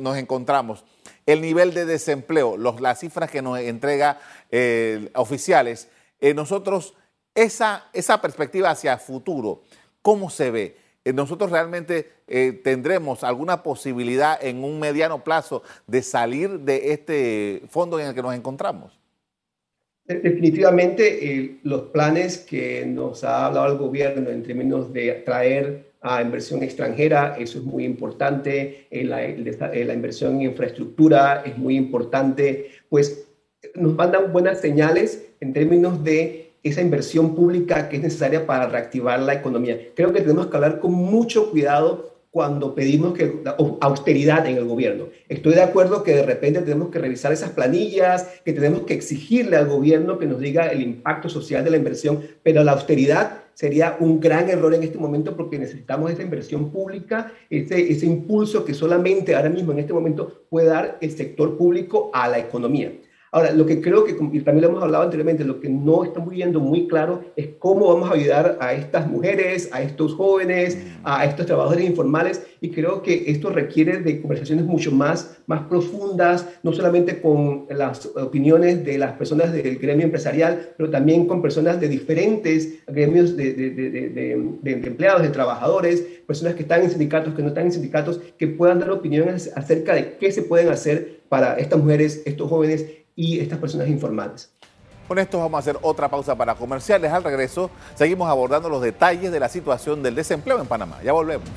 nos 0.00 0.18
encontramos. 0.18 0.84
El 1.24 1.40
nivel 1.40 1.72
de 1.72 1.86
desempleo, 1.86 2.58
las 2.58 3.00
cifras 3.00 3.30
que 3.30 3.40
nos 3.40 3.58
entrega 3.58 4.20
eh, 4.50 5.08
oficiales, 5.14 5.88
eh, 6.20 6.34
nosotros, 6.34 6.92
esa, 7.34 7.86
esa 7.94 8.20
perspectiva 8.20 8.68
hacia 8.68 8.92
el 8.92 9.00
futuro, 9.00 9.62
¿cómo 10.02 10.28
se 10.28 10.50
ve? 10.50 10.76
Eh, 11.04 11.12
nosotros 11.12 11.50
realmente 11.50 12.08
eh, 12.26 12.52
tendremos 12.52 13.24
alguna 13.24 13.62
posibilidad 13.62 14.42
en 14.42 14.64
un 14.64 14.80
mediano 14.80 15.22
plazo 15.22 15.62
de 15.86 16.02
salir 16.02 16.60
de 16.60 16.92
este 16.92 17.62
fondo 17.68 18.00
en 18.00 18.06
el 18.06 18.14
que 18.14 18.22
nos 18.22 18.34
encontramos. 18.34 18.98
Definitivamente, 20.06 21.32
eh, 21.32 21.58
los 21.62 21.82
planes 21.82 22.38
que 22.38 22.84
nos 22.86 23.22
ha 23.24 23.46
hablado 23.46 23.72
el 23.72 23.78
gobierno 23.78 24.30
en 24.30 24.42
términos 24.42 24.92
de 24.92 25.10
atraer 25.10 25.92
a 26.00 26.20
inversión 26.20 26.62
extranjera, 26.62 27.36
eso 27.38 27.58
es 27.58 27.64
muy 27.64 27.84
importante, 27.84 28.86
la, 28.90 29.26
la 29.26 29.94
inversión 29.94 30.34
en 30.34 30.50
infraestructura 30.50 31.42
es 31.46 31.56
muy 31.56 31.76
importante, 31.76 32.68
pues 32.90 33.26
nos 33.74 33.94
mandan 33.94 34.30
buenas 34.30 34.60
señales 34.60 35.26
en 35.40 35.54
términos 35.54 36.04
de 36.04 36.43
esa 36.64 36.80
inversión 36.80 37.34
pública 37.34 37.88
que 37.88 37.96
es 37.96 38.02
necesaria 38.02 38.46
para 38.46 38.66
reactivar 38.66 39.20
la 39.20 39.34
economía. 39.34 39.78
Creo 39.94 40.12
que 40.12 40.22
tenemos 40.22 40.48
que 40.48 40.56
hablar 40.56 40.80
con 40.80 40.92
mucho 40.92 41.50
cuidado 41.50 42.14
cuando 42.30 42.74
pedimos 42.74 43.14
que, 43.14 43.32
austeridad 43.80 44.44
en 44.48 44.56
el 44.56 44.64
gobierno. 44.64 45.04
Estoy 45.28 45.54
de 45.54 45.62
acuerdo 45.62 46.02
que 46.02 46.16
de 46.16 46.24
repente 46.24 46.62
tenemos 46.62 46.88
que 46.88 46.98
revisar 46.98 47.32
esas 47.32 47.50
planillas, 47.50 48.26
que 48.44 48.52
tenemos 48.52 48.82
que 48.82 48.94
exigirle 48.94 49.56
al 49.56 49.68
gobierno 49.68 50.18
que 50.18 50.26
nos 50.26 50.40
diga 50.40 50.66
el 50.66 50.82
impacto 50.82 51.28
social 51.28 51.62
de 51.62 51.70
la 51.70 51.76
inversión, 51.76 52.22
pero 52.42 52.64
la 52.64 52.72
austeridad 52.72 53.44
sería 53.54 53.96
un 54.00 54.18
gran 54.18 54.48
error 54.48 54.74
en 54.74 54.82
este 54.82 54.98
momento 54.98 55.36
porque 55.36 55.60
necesitamos 55.60 56.10
esa 56.10 56.22
inversión 56.22 56.72
pública, 56.72 57.32
ese, 57.50 57.92
ese 57.92 58.06
impulso 58.06 58.64
que 58.64 58.74
solamente 58.74 59.36
ahora 59.36 59.50
mismo 59.50 59.70
en 59.70 59.78
este 59.78 59.92
momento 59.92 60.46
puede 60.50 60.66
dar 60.66 60.98
el 61.00 61.12
sector 61.12 61.56
público 61.56 62.10
a 62.12 62.26
la 62.26 62.40
economía. 62.40 62.90
Ahora, 63.34 63.50
lo 63.50 63.66
que 63.66 63.80
creo 63.80 64.04
que, 64.04 64.12
y 64.12 64.40
también 64.42 64.62
lo 64.62 64.68
hemos 64.68 64.82
hablado 64.84 65.02
anteriormente, 65.02 65.44
lo 65.44 65.58
que 65.58 65.68
no 65.68 66.04
estamos 66.04 66.30
viendo 66.30 66.60
muy 66.60 66.86
claro 66.86 67.24
es 67.34 67.48
cómo 67.58 67.92
vamos 67.92 68.08
a 68.08 68.14
ayudar 68.14 68.58
a 68.60 68.74
estas 68.74 69.08
mujeres, 69.08 69.68
a 69.72 69.82
estos 69.82 70.14
jóvenes, 70.14 70.78
a 71.02 71.24
estos 71.24 71.44
trabajadores 71.44 71.84
informales, 71.84 72.46
y 72.60 72.70
creo 72.70 73.02
que 73.02 73.24
esto 73.26 73.50
requiere 73.50 73.98
de 73.98 74.20
conversaciones 74.20 74.64
mucho 74.64 74.92
más, 74.92 75.36
más 75.48 75.62
profundas, 75.62 76.46
no 76.62 76.72
solamente 76.72 77.20
con 77.20 77.66
las 77.70 78.06
opiniones 78.14 78.84
de 78.84 78.98
las 78.98 79.14
personas 79.14 79.52
del 79.52 79.78
gremio 79.78 80.04
empresarial, 80.04 80.68
pero 80.76 80.90
también 80.90 81.26
con 81.26 81.42
personas 81.42 81.80
de 81.80 81.88
diferentes 81.88 82.84
gremios 82.86 83.36
de, 83.36 83.52
de, 83.52 83.70
de, 83.70 84.48
de 84.62 84.86
empleados, 84.86 85.22
de 85.22 85.30
trabajadores, 85.30 86.02
personas 86.24 86.54
que 86.54 86.62
están 86.62 86.82
en 86.82 86.90
sindicatos, 86.90 87.34
que 87.34 87.42
no 87.42 87.48
están 87.48 87.64
en 87.64 87.72
sindicatos, 87.72 88.20
que 88.38 88.46
puedan 88.46 88.78
dar 88.78 88.92
opiniones 88.92 89.50
acerca 89.56 89.92
de 89.92 90.18
qué 90.18 90.30
se 90.30 90.42
pueden 90.42 90.68
hacer 90.68 91.24
para 91.28 91.56
estas 91.56 91.80
mujeres, 91.80 92.22
estos 92.26 92.48
jóvenes 92.48 92.86
y 93.16 93.40
estas 93.40 93.58
personas 93.58 93.88
informales. 93.88 94.50
Con 95.06 95.18
esto 95.18 95.38
vamos 95.38 95.58
a 95.58 95.60
hacer 95.60 95.78
otra 95.82 96.08
pausa 96.08 96.34
para 96.34 96.54
comerciales. 96.54 97.12
Al 97.12 97.22
regreso 97.22 97.70
seguimos 97.94 98.28
abordando 98.28 98.68
los 98.68 98.80
detalles 98.80 99.30
de 99.30 99.38
la 99.38 99.48
situación 99.48 100.02
del 100.02 100.14
desempleo 100.14 100.60
en 100.60 100.66
Panamá. 100.66 101.00
Ya 101.04 101.12
volvemos. 101.12 101.48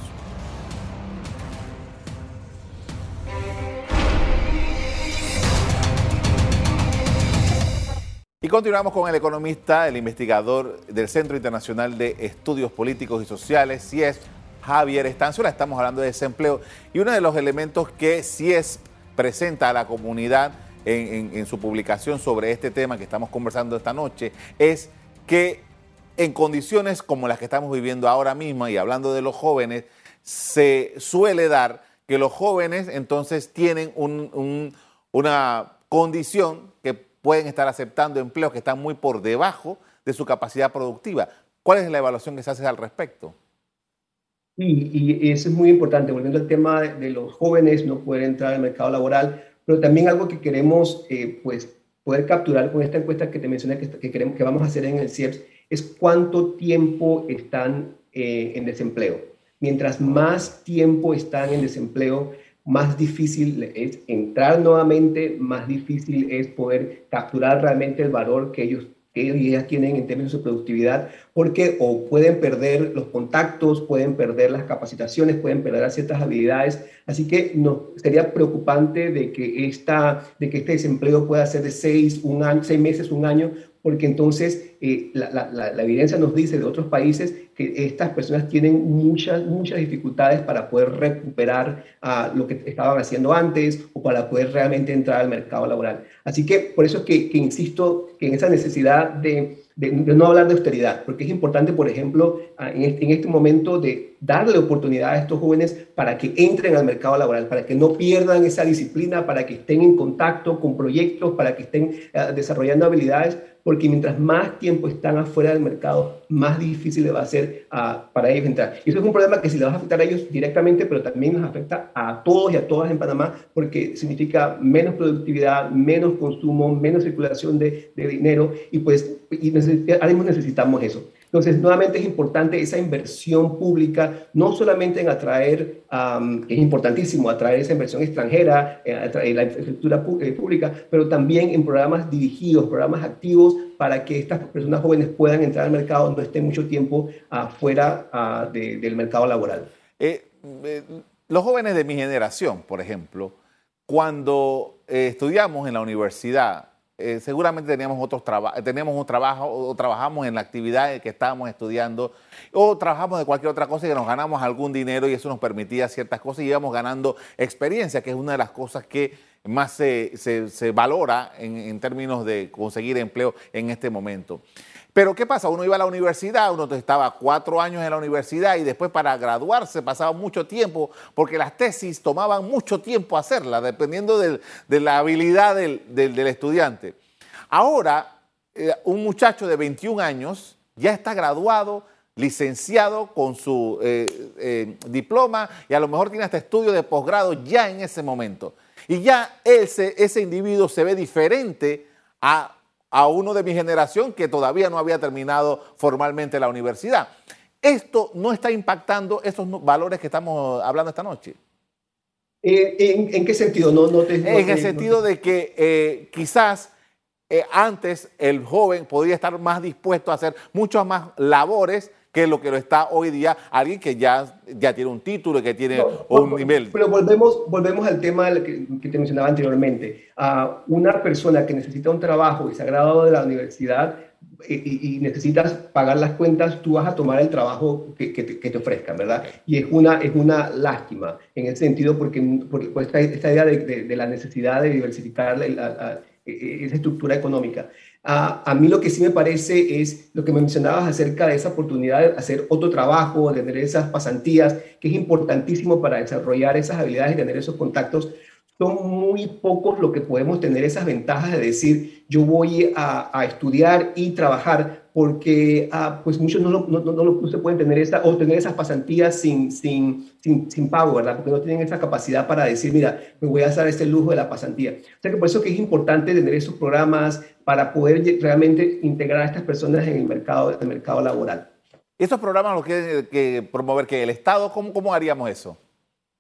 Y 8.40 8.50
continuamos 8.50 8.94
con 8.94 9.10
el 9.10 9.16
economista, 9.16 9.88
el 9.88 9.98
investigador 9.98 10.80
del 10.88 11.10
Centro 11.10 11.36
Internacional 11.36 11.98
de 11.98 12.16
Estudios 12.20 12.72
Políticos 12.72 13.24
y 13.24 13.26
Sociales, 13.26 13.90
CIES, 13.90 14.20
Javier 14.62 15.06
Estanzuela. 15.06 15.50
Estamos 15.50 15.78
hablando 15.80 16.02
de 16.02 16.08
desempleo 16.08 16.62
y 16.94 17.00
uno 17.00 17.12
de 17.12 17.20
los 17.20 17.36
elementos 17.36 17.90
que 17.90 18.24
CIES 18.24 18.80
presenta 19.16 19.70
a 19.70 19.74
la 19.74 19.88
comunidad 19.88 20.52
en, 20.88 21.46
su 21.46 21.60
publicación 21.60 22.18
sobre 22.18 22.52
este 22.52 22.72
tema 22.72 22.98
que 22.98 23.04
estamos 23.04 23.30
conversando 23.30 23.76
esta 23.76 23.94
noche, 23.94 24.32
es 24.58 24.90
que 25.26 25.62
en 26.16 26.32
condiciones 26.32 27.04
como 27.04 27.28
las 27.28 27.38
que 27.40 27.46
estamos 27.46 27.72
viviendo 27.72 28.08
ahora 28.08 28.34
mismo 28.34 28.68
y 28.68 28.78
hablando 28.78 29.14
de 29.14 29.22
los 29.22 29.36
jóvenes, 29.36 29.84
se 30.24 30.94
suele 30.98 31.50
dar 31.50 31.84
que 32.08 32.18
los 32.18 32.32
jóvenes 32.32 32.88
entonces 32.88 33.52
tienen 33.52 33.92
una 35.12 35.74
condición 35.90 36.72
que 36.82 36.94
pueden 36.94 37.48
estar 37.48 37.68
aceptando 37.68 38.22
empleos 38.22 38.54
que 38.54 38.60
están 38.60 38.80
muy 38.80 38.94
por 38.94 39.22
debajo 39.22 39.78
de 40.06 40.14
su 40.14 40.26
capacidad 40.26 40.72
productiva. 40.72 41.28
¿Cuál 41.64 41.80
es 41.80 41.92
la 41.92 41.98
evaluación 41.98 42.38
que 42.38 42.44
se 42.44 42.52
hace 42.52 42.66
al 42.66 42.78
respecto? 42.78 43.34
Sí, 44.56 44.90
y 44.92 45.32
eso 45.32 45.50
es 45.50 45.56
muy 45.56 45.70
importante. 45.70 46.14
Volviendo 46.14 46.40
al 46.40 46.48
tema 46.48 46.82
de 46.82 47.10
los 47.10 47.34
jóvenes 47.34 47.86
no 47.86 48.00
poder 48.00 48.24
entrar 48.24 48.54
al 48.54 48.62
mercado 48.62 48.90
laboral, 48.90 49.47
pero 49.68 49.82
también 49.82 50.08
algo 50.08 50.30
que 50.30 50.40
queremos 50.40 51.06
eh, 51.10 51.42
pues, 51.44 51.78
poder 52.06 52.26
capturar 52.26 52.72
con 52.72 52.82
esta 52.82 52.98
encuesta 52.98 53.30
que 53.30 53.38
te 53.38 53.50
mencioné 53.50 53.78
que, 53.78 54.10
queremos, 54.12 54.38
que 54.38 54.44
vamos 54.44 54.62
a 54.62 54.66
hacer 54.66 54.86
en 54.86 54.98
el 54.98 55.10
CIEPS 55.10 55.42
es 55.70 55.82
cuánto 55.82 56.54
tiempo 56.54 57.26
están 57.28 57.98
eh, 58.14 58.54
en 58.56 58.64
desempleo. 58.64 59.20
Mientras 59.60 60.00
más 60.00 60.64
tiempo 60.64 61.14
están 61.14 61.54
en 61.54 61.62
desempleo, 61.64 62.32
más 62.64 62.98
difícil 62.98 63.62
es 63.76 64.00
entrar 64.08 64.62
nuevamente, 64.62 65.36
más 65.38 65.68
difícil 65.68 66.32
es 66.32 66.48
poder 66.48 67.06
capturar 67.12 67.62
realmente 67.62 68.04
el 68.04 68.10
valor 68.10 68.54
que 68.54 68.64
ellos 68.64 68.88
que 69.18 69.48
ellas 69.50 69.68
tienen 69.68 69.96
en 69.96 70.08
términos 70.08 70.34
de 70.34 70.40
productividad, 70.40 71.10
porque 71.34 71.78
o 71.80 72.06
pueden 72.06 72.40
perder 72.40 72.92
los 72.94 73.06
contactos, 73.06 73.82
pueden 73.82 74.16
perder 74.16 74.52
las 74.52 74.64
capacitaciones, 74.64 75.38
pueden 75.38 75.64
perder 75.64 75.90
ciertas 75.92 76.22
habilidades. 76.22 76.84
Así 77.06 77.28
que 77.28 77.54
no, 77.56 77.88
sería 77.96 78.34
preocupante 78.34 79.12
de 79.12 79.32
que, 79.32 79.68
esta, 79.68 80.24
de 80.40 80.50
que 80.50 80.58
este 80.60 80.74
desempleo 80.74 81.28
pueda 81.28 81.46
ser 81.46 81.64
de 81.64 81.72
seis, 81.72 82.20
un 82.24 82.44
año, 82.44 82.64
seis 82.64 82.80
meses, 82.80 83.12
un 83.12 83.26
año, 83.26 83.52
porque 83.88 84.06
entonces 84.06 84.74
eh, 84.82 85.12
la, 85.14 85.72
evidencia 85.82 86.18
nos 86.18 86.36
dice 86.36 86.58
de 86.58 86.66
otros 86.66 86.88
países 86.88 87.34
que 87.56 87.86
estas 87.86 88.10
personas 88.10 88.50
tienen 88.50 88.84
muchas, 88.84 89.46
muchas 89.46 89.80
dificultades 89.80 90.42
para 90.42 90.70
poder 90.70 90.90
recuperar 90.90 91.86
uh, 92.04 92.38
lo 92.38 92.48
que 92.48 92.64
estaban 92.66 93.00
haciendo 93.00 93.32
antes 93.32 93.86
o 93.94 94.04
para 94.04 94.30
poder 94.30 94.52
realmente 94.52 94.92
entrar 94.92 95.22
al 95.22 95.30
mercado 95.30 95.68
laboral. 95.68 96.04
Así 96.26 96.46
que 96.46 96.60
por 96.76 96.84
eso 96.84 96.98
es 96.98 97.04
que, 97.06 97.30
insisto 97.38 98.10
en 98.20 98.34
esa 98.34 98.50
necesidad 98.50 99.12
de 99.12 99.56
no 99.78 100.26
hablar 100.26 100.48
de 100.48 100.56
austeridad, 100.56 101.04
porque 101.06 101.24
es 101.24 101.30
importante, 101.30 101.72
por 101.72 101.88
ejemplo, 101.88 102.42
en 102.60 102.82
este, 102.82 103.06
en 103.06 103.12
este, 103.12 103.28
momento 103.30 103.80
de 103.80 104.17
darle 104.20 104.58
oportunidad 104.58 105.12
a 105.12 105.18
estos 105.20 105.40
jóvenes 105.40 105.88
para 105.96 106.18
que 106.18 106.34
entren 106.38 106.76
al 106.76 106.86
mercado 106.86 107.18
laboral, 107.18 107.48
para 107.48 107.66
que 107.66 107.76
no 107.76 107.94
pierdan 107.94 108.46
esa 108.46 108.66
disciplina, 108.66 109.26
para 109.26 109.46
que 109.46 109.56
estén 109.56 109.82
en 109.82 109.96
contacto 109.96 110.60
con 110.60 110.76
proyectos, 110.76 111.34
para 111.34 111.56
que 111.56 111.64
estén 111.64 111.92
uh, 112.14 112.34
desarrollando 112.34 112.86
habilidades, 112.86 113.38
porque 113.64 113.90
mientras 113.90 114.18
más 114.18 114.60
tiempo 114.60 114.88
están 114.88 115.18
afuera 115.18 115.52
del 115.52 115.60
mercado, 115.60 116.22
más 116.30 116.58
difícil 116.58 117.14
va 117.14 117.22
a 117.22 117.26
ser 117.26 117.66
uh, 117.72 118.12
para 118.14 118.30
ellos 118.30 118.46
entrar. 118.46 118.76
Y 118.86 118.90
eso 118.90 119.00
es 119.00 119.06
un 119.06 119.12
problema 119.12 119.42
que 119.42 119.50
sí 119.50 119.58
les 119.58 119.68
va 119.68 119.74
a 119.74 119.76
afectar 119.76 120.00
a 120.00 120.04
ellos 120.04 120.32
directamente, 120.32 120.86
pero 120.86 121.02
también 121.02 121.34
nos 121.34 121.50
afecta 121.50 121.92
a 121.94 122.24
todos 122.24 122.54
y 122.54 122.56
a 122.56 122.68
todas 122.68 122.90
en 122.90 122.98
Panamá, 122.98 123.36
porque 123.54 123.98
significa 123.98 124.58
menos 124.62 124.96
productividad, 124.96 125.70
menos 125.70 126.14
consumo, 126.14 126.74
menos 126.74 127.04
circulación 127.04 127.60
de, 127.60 127.92
de 127.96 128.08
dinero, 128.08 128.54
y 128.72 128.80
pues 128.80 129.18
y 129.30 129.52
mismo 129.52 130.24
necesitamos 130.24 130.82
eso. 130.82 131.04
Entonces, 131.28 131.58
nuevamente 131.60 132.00
es 132.00 132.06
importante 132.06 132.60
esa 132.60 132.78
inversión 132.78 133.60
pública, 133.60 134.28
no 134.34 134.54
solamente 134.54 135.02
en 135.02 135.10
atraer, 135.10 135.84
es 136.48 136.58
importantísimo 136.58 137.30
atraer 137.30 137.60
esa 137.60 137.74
inversión 137.74 138.02
extranjera, 138.02 138.82
eh, 138.86 139.34
la 139.34 139.44
infraestructura 139.44 140.06
eh, 140.22 140.32
pública, 140.32 140.74
pero 140.90 141.10
también 141.10 141.50
en 141.50 141.66
programas 141.66 142.10
dirigidos, 142.10 142.70
programas 142.70 143.04
activos 143.04 143.56
para 143.78 144.06
que 144.06 144.20
estas 144.20 144.40
personas 144.40 144.82
jóvenes 144.82 145.10
puedan 145.10 145.44
entrar 145.44 145.66
al 145.66 145.72
mercado, 145.72 146.14
no 146.16 146.22
estén 146.22 146.46
mucho 146.46 146.66
tiempo 146.66 147.10
afuera 147.30 148.08
ah, 148.14 148.50
del 148.52 148.96
mercado 148.96 149.28
laboral. 149.28 149.68
Eh, 150.00 150.24
los 151.28 151.44
jóvenes 151.44 151.76
de 151.76 151.84
mi 151.84 151.96
generación, 151.96 152.64
por 152.66 152.80
ejemplo, 152.80 153.34
cuando 153.86 154.78
estudiamos 154.88 155.68
en 155.68 155.74
la 155.74 155.82
universidad, 155.82 156.70
eh, 157.00 157.20
seguramente 157.20 157.70
teníamos, 157.70 157.98
otros 158.02 158.24
teníamos 158.64 158.96
un 158.96 159.06
trabajo 159.06 159.46
o 159.48 159.76
trabajamos 159.76 160.26
en 160.26 160.34
la 160.34 160.42
actividad 160.42 161.00
que 161.00 161.10
estábamos 161.10 161.48
estudiando 161.48 162.12
o 162.52 162.76
trabajamos 162.76 163.20
de 163.20 163.26
cualquier 163.26 163.52
otra 163.52 163.68
cosa 163.68 163.88
y 163.88 163.94
nos 163.94 164.08
ganamos 164.08 164.42
algún 164.42 164.74
dinero 164.74 165.08
y 165.08 165.14
eso 165.14 165.30
nos 165.30 165.38
permitía 165.38 165.88
ciertas 165.90 166.20
cosas 166.20 166.44
y 166.44 166.48
íbamos 166.48 166.74
ganando 166.74 167.16
experiencia, 167.38 168.02
que 168.02 168.10
es 168.10 168.16
una 168.16 168.32
de 168.32 168.40
las 168.40 168.50
cosas 168.50 168.88
que 168.88 169.16
más 169.48 169.74
se, 169.74 170.72
valora 170.74 171.34
en 171.38 171.80
términos 171.80 172.26
de 172.26 172.50
conseguir 172.52 172.98
empleo 172.98 173.36
en 173.54 173.70
este 173.70 173.90
momento. 173.90 174.42
Pero 174.98 175.14
¿qué 175.14 175.28
pasa? 175.28 175.48
Uno 175.48 175.64
iba 175.64 175.76
a 175.76 175.78
la 175.78 175.86
universidad, 175.86 176.52
uno 176.52 176.68
estaba 176.74 177.12
cuatro 177.20 177.62
años 177.62 177.84
en 177.84 177.92
la 177.92 177.98
universidad 177.98 178.56
y 178.56 178.64
después 178.64 178.90
para 178.90 179.16
graduarse 179.16 179.84
pasaba 179.84 180.12
mucho 180.12 180.48
tiempo 180.48 180.90
porque 181.14 181.38
las 181.38 181.56
tesis 181.56 182.02
tomaban 182.02 182.44
mucho 182.44 182.82
tiempo 182.82 183.16
hacerlas, 183.16 183.62
dependiendo 183.62 184.18
de 184.18 184.80
la 184.80 184.98
habilidad 184.98 185.56
del, 185.56 186.18
estudiante. 186.28 186.96
Ahora, 187.48 188.22
eh, 188.56 188.74
un 188.86 189.04
muchacho 189.04 189.46
de 189.46 189.56
21 189.56 190.02
años 190.02 190.58
ya 190.76 190.94
está 190.94 191.14
graduado, 191.14 191.84
licenciado 192.16 193.06
con 193.14 193.36
su 193.36 193.78
eh, 193.84 194.08
eh, 194.40 194.78
diploma 194.88 195.48
y 195.70 195.76
a 195.76 195.80
lo 195.80 195.88
mejor 195.88 196.10
tiene 196.10 196.26
hasta 196.26 196.38
estudio 196.38 196.72
de 196.72 196.82
posgrado 196.82 197.34
ya 197.44 197.70
en 197.70 197.82
ese 197.82 198.02
momento. 198.02 198.56
Y 198.88 199.02
ya 199.02 199.42
ese, 199.44 199.96
ese 199.98 200.22
individuo 200.22 200.70
se 200.70 200.84
ve 200.84 200.96
diferente 200.96 201.88
a 202.22 202.58
a 202.90 203.08
uno 203.08 203.34
de 203.34 203.44
mi 203.44 203.54
generación 203.54 204.14
que 204.14 204.28
todavía 204.28 204.70
no 204.70 204.78
había 204.78 205.00
terminado 205.00 205.64
formalmente 205.76 206.40
la 206.40 206.50
universidad. 206.50 207.10
¿Esto 207.62 208.12
no 208.14 208.32
está 208.32 208.52
impactando 208.52 209.22
esos 209.24 209.48
valores 209.64 210.00
que 210.00 210.08
estamos 210.08 210.64
hablando 210.64 210.90
esta 210.90 211.04
noche? 211.04 211.34
Eh, 212.42 213.10
¿En, 213.12 213.26
qué 213.26 213.34
sentido? 213.34 213.72
No, 213.72 213.88
no 213.88 214.04
en 214.04 214.50
el 214.50 214.62
sentido 214.62 215.02
de 215.02 215.20
que 215.20 215.54
eh, 215.58 216.10
quizás 216.14 216.72
eh, 217.30 217.44
antes 217.52 218.10
el 218.18 218.46
joven 218.46 218.86
podría 218.86 219.16
estar 219.16 219.38
más 219.38 219.62
dispuesto 219.62 220.12
a 220.12 220.16
hacer 220.16 220.36
muchas 220.54 220.86
más 220.86 221.10
labores 221.18 221.92
que 222.18 222.26
lo 222.26 222.42
que 222.42 222.50
lo 222.50 222.58
está 222.58 222.88
hoy 222.90 223.12
día 223.12 223.38
alguien 223.52 223.80
que 223.80 223.96
ya, 223.96 224.40
ya 224.48 224.74
tiene 224.74 224.90
un 224.90 225.02
título, 225.02 225.44
que 225.44 225.54
tiene 225.54 225.84
un 226.10 226.36
nivel. 226.36 226.70
Pero 226.74 226.88
volvemos, 226.88 227.44
volvemos 227.48 227.86
al 227.86 228.02
tema 228.02 228.34
que, 228.34 228.66
que 228.82 228.90
te 228.90 228.98
mencionaba 228.98 229.28
anteriormente. 229.28 230.08
A 230.16 230.64
una 230.68 231.04
persona 231.04 231.46
que 231.46 231.54
necesita 231.54 231.92
un 231.92 232.00
trabajo 232.00 232.50
y 232.50 232.56
se 232.56 232.64
ha 232.64 232.66
graduado 232.66 233.06
de 233.06 233.12
la 233.12 233.24
universidad 233.24 233.98
y, 234.50 234.98
necesitas 235.00 235.54
pagar 235.54 235.98
las 235.98 236.12
cuentas, 236.14 236.60
tú 236.64 236.74
vas 236.74 236.88
a 236.88 236.96
tomar 236.96 237.22
el 237.22 237.30
trabajo 237.30 237.94
que, 237.96 238.12
que, 238.12 238.24
te, 238.24 238.58
ofrezcan, 238.58 238.98
¿verdad? 238.98 239.24
Y 239.46 239.58
es 239.58 239.66
una, 239.70 240.00
es 240.02 240.12
una 240.16 240.50
lástima 240.50 241.20
en 241.36 241.46
ese 241.46 241.58
sentido 241.58 242.00
porque, 242.00 242.20
esta, 242.82 243.32
idea 243.32 243.46
de, 243.46 243.84
de, 243.84 243.96
la 243.96 244.08
necesidad 244.08 244.64
de 244.64 244.72
diversificar 244.72 245.38
la, 245.38 246.02
e, 246.26 246.32
e, 246.32 246.66
esa 246.66 246.76
estructura 246.76 247.16
económica. 247.16 247.70
A 248.04 248.56
mí 248.58 248.70
lo 248.70 248.80
que 248.80 248.90
sí 248.90 249.02
me 249.02 249.10
parece 249.10 249.82
es 249.82 250.12
lo 250.14 250.24
que 250.24 250.32
me 250.32 250.40
mencionabas 250.40 250.88
acerca 250.88 251.28
de 251.28 251.36
esa 251.36 251.50
oportunidad 251.50 252.00
de 252.00 252.18
hacer 252.18 252.46
otro 252.50 252.70
trabajo, 252.70 253.32
de 253.34 253.42
tener 253.42 253.58
esas 253.58 253.90
pasantías, 253.90 254.56
que 254.80 254.88
es 254.88 254.94
importantísimo 254.94 255.82
para 255.82 255.98
desarrollar 255.98 256.56
esas 256.56 256.78
habilidades 256.78 257.14
y 257.14 257.18
tener 257.18 257.36
esos 257.36 257.56
contactos. 257.56 258.14
Son 258.58 258.90
muy 258.90 259.28
pocos 259.28 259.80
los 259.80 259.92
que 259.92 260.02
podemos 260.02 260.40
tener 260.40 260.64
esas 260.64 260.86
ventajas 260.86 261.32
de 261.32 261.40
decir, 261.40 262.06
yo 262.10 262.26
voy 262.26 262.72
a, 262.76 263.26
estudiar 263.26 263.92
y 263.96 264.12
trabajar, 264.12 264.87
porque 264.98 265.70
ah, 265.72 266.02
pues 266.04 266.18
muchos 266.18 266.42
no, 266.42 266.50
no, 266.50 266.80
no, 266.80 266.92
no, 266.92 267.28
se 267.28 267.38
pueden 267.38 267.60
tener 267.60 267.78
esa, 267.78 268.02
o 268.04 268.18
tener 268.18 268.36
esas 268.36 268.54
pasantías 268.54 269.22
sin, 269.22 269.52
sin, 269.52 270.12
sin, 270.22 270.50
sin, 270.50 270.72
pago, 270.72 270.96
¿verdad? 270.96 271.18
Porque 271.18 271.30
no 271.30 271.40
tienen 271.40 271.62
esa 271.62 271.80
capacidad 271.80 272.26
para 272.26 272.46
decir, 272.46 272.74
mira, 272.74 273.00
me 273.22 273.28
voy 273.28 273.44
a 273.44 273.46
hacer 273.50 273.68
este 273.68 273.86
lujo 273.86 274.10
de 274.10 274.16
la 274.16 274.28
pasantía. 274.28 274.72
O 274.72 275.00
sea 275.00 275.12
que 275.12 275.18
por 275.18 275.28
eso 275.28 275.40
que 275.40 275.50
es 275.50 275.60
importante 275.60 276.16
tener 276.16 276.34
esos 276.34 276.56
programas 276.56 277.24
para 277.44 277.74
poder 277.74 278.04
realmente 278.20 278.80
integrar 278.82 279.22
a 279.22 279.26
estas 279.26 279.44
personas 279.44 279.88
en 279.88 279.98
el 279.98 280.06
mercado, 280.06 280.58
el 280.60 280.68
mercado 280.68 281.00
laboral. 281.00 281.48
¿Esos 282.00 282.20
programas 282.20 282.56
los 282.56 282.66
que, 282.66 283.06
que 283.12 283.48
promover 283.52 283.86
que 283.86 284.02
el 284.02 284.10
Estado? 284.10 284.52
¿Cómo, 284.52 284.74
cómo 284.74 284.96
haríamos 284.96 285.30
eso? 285.30 285.56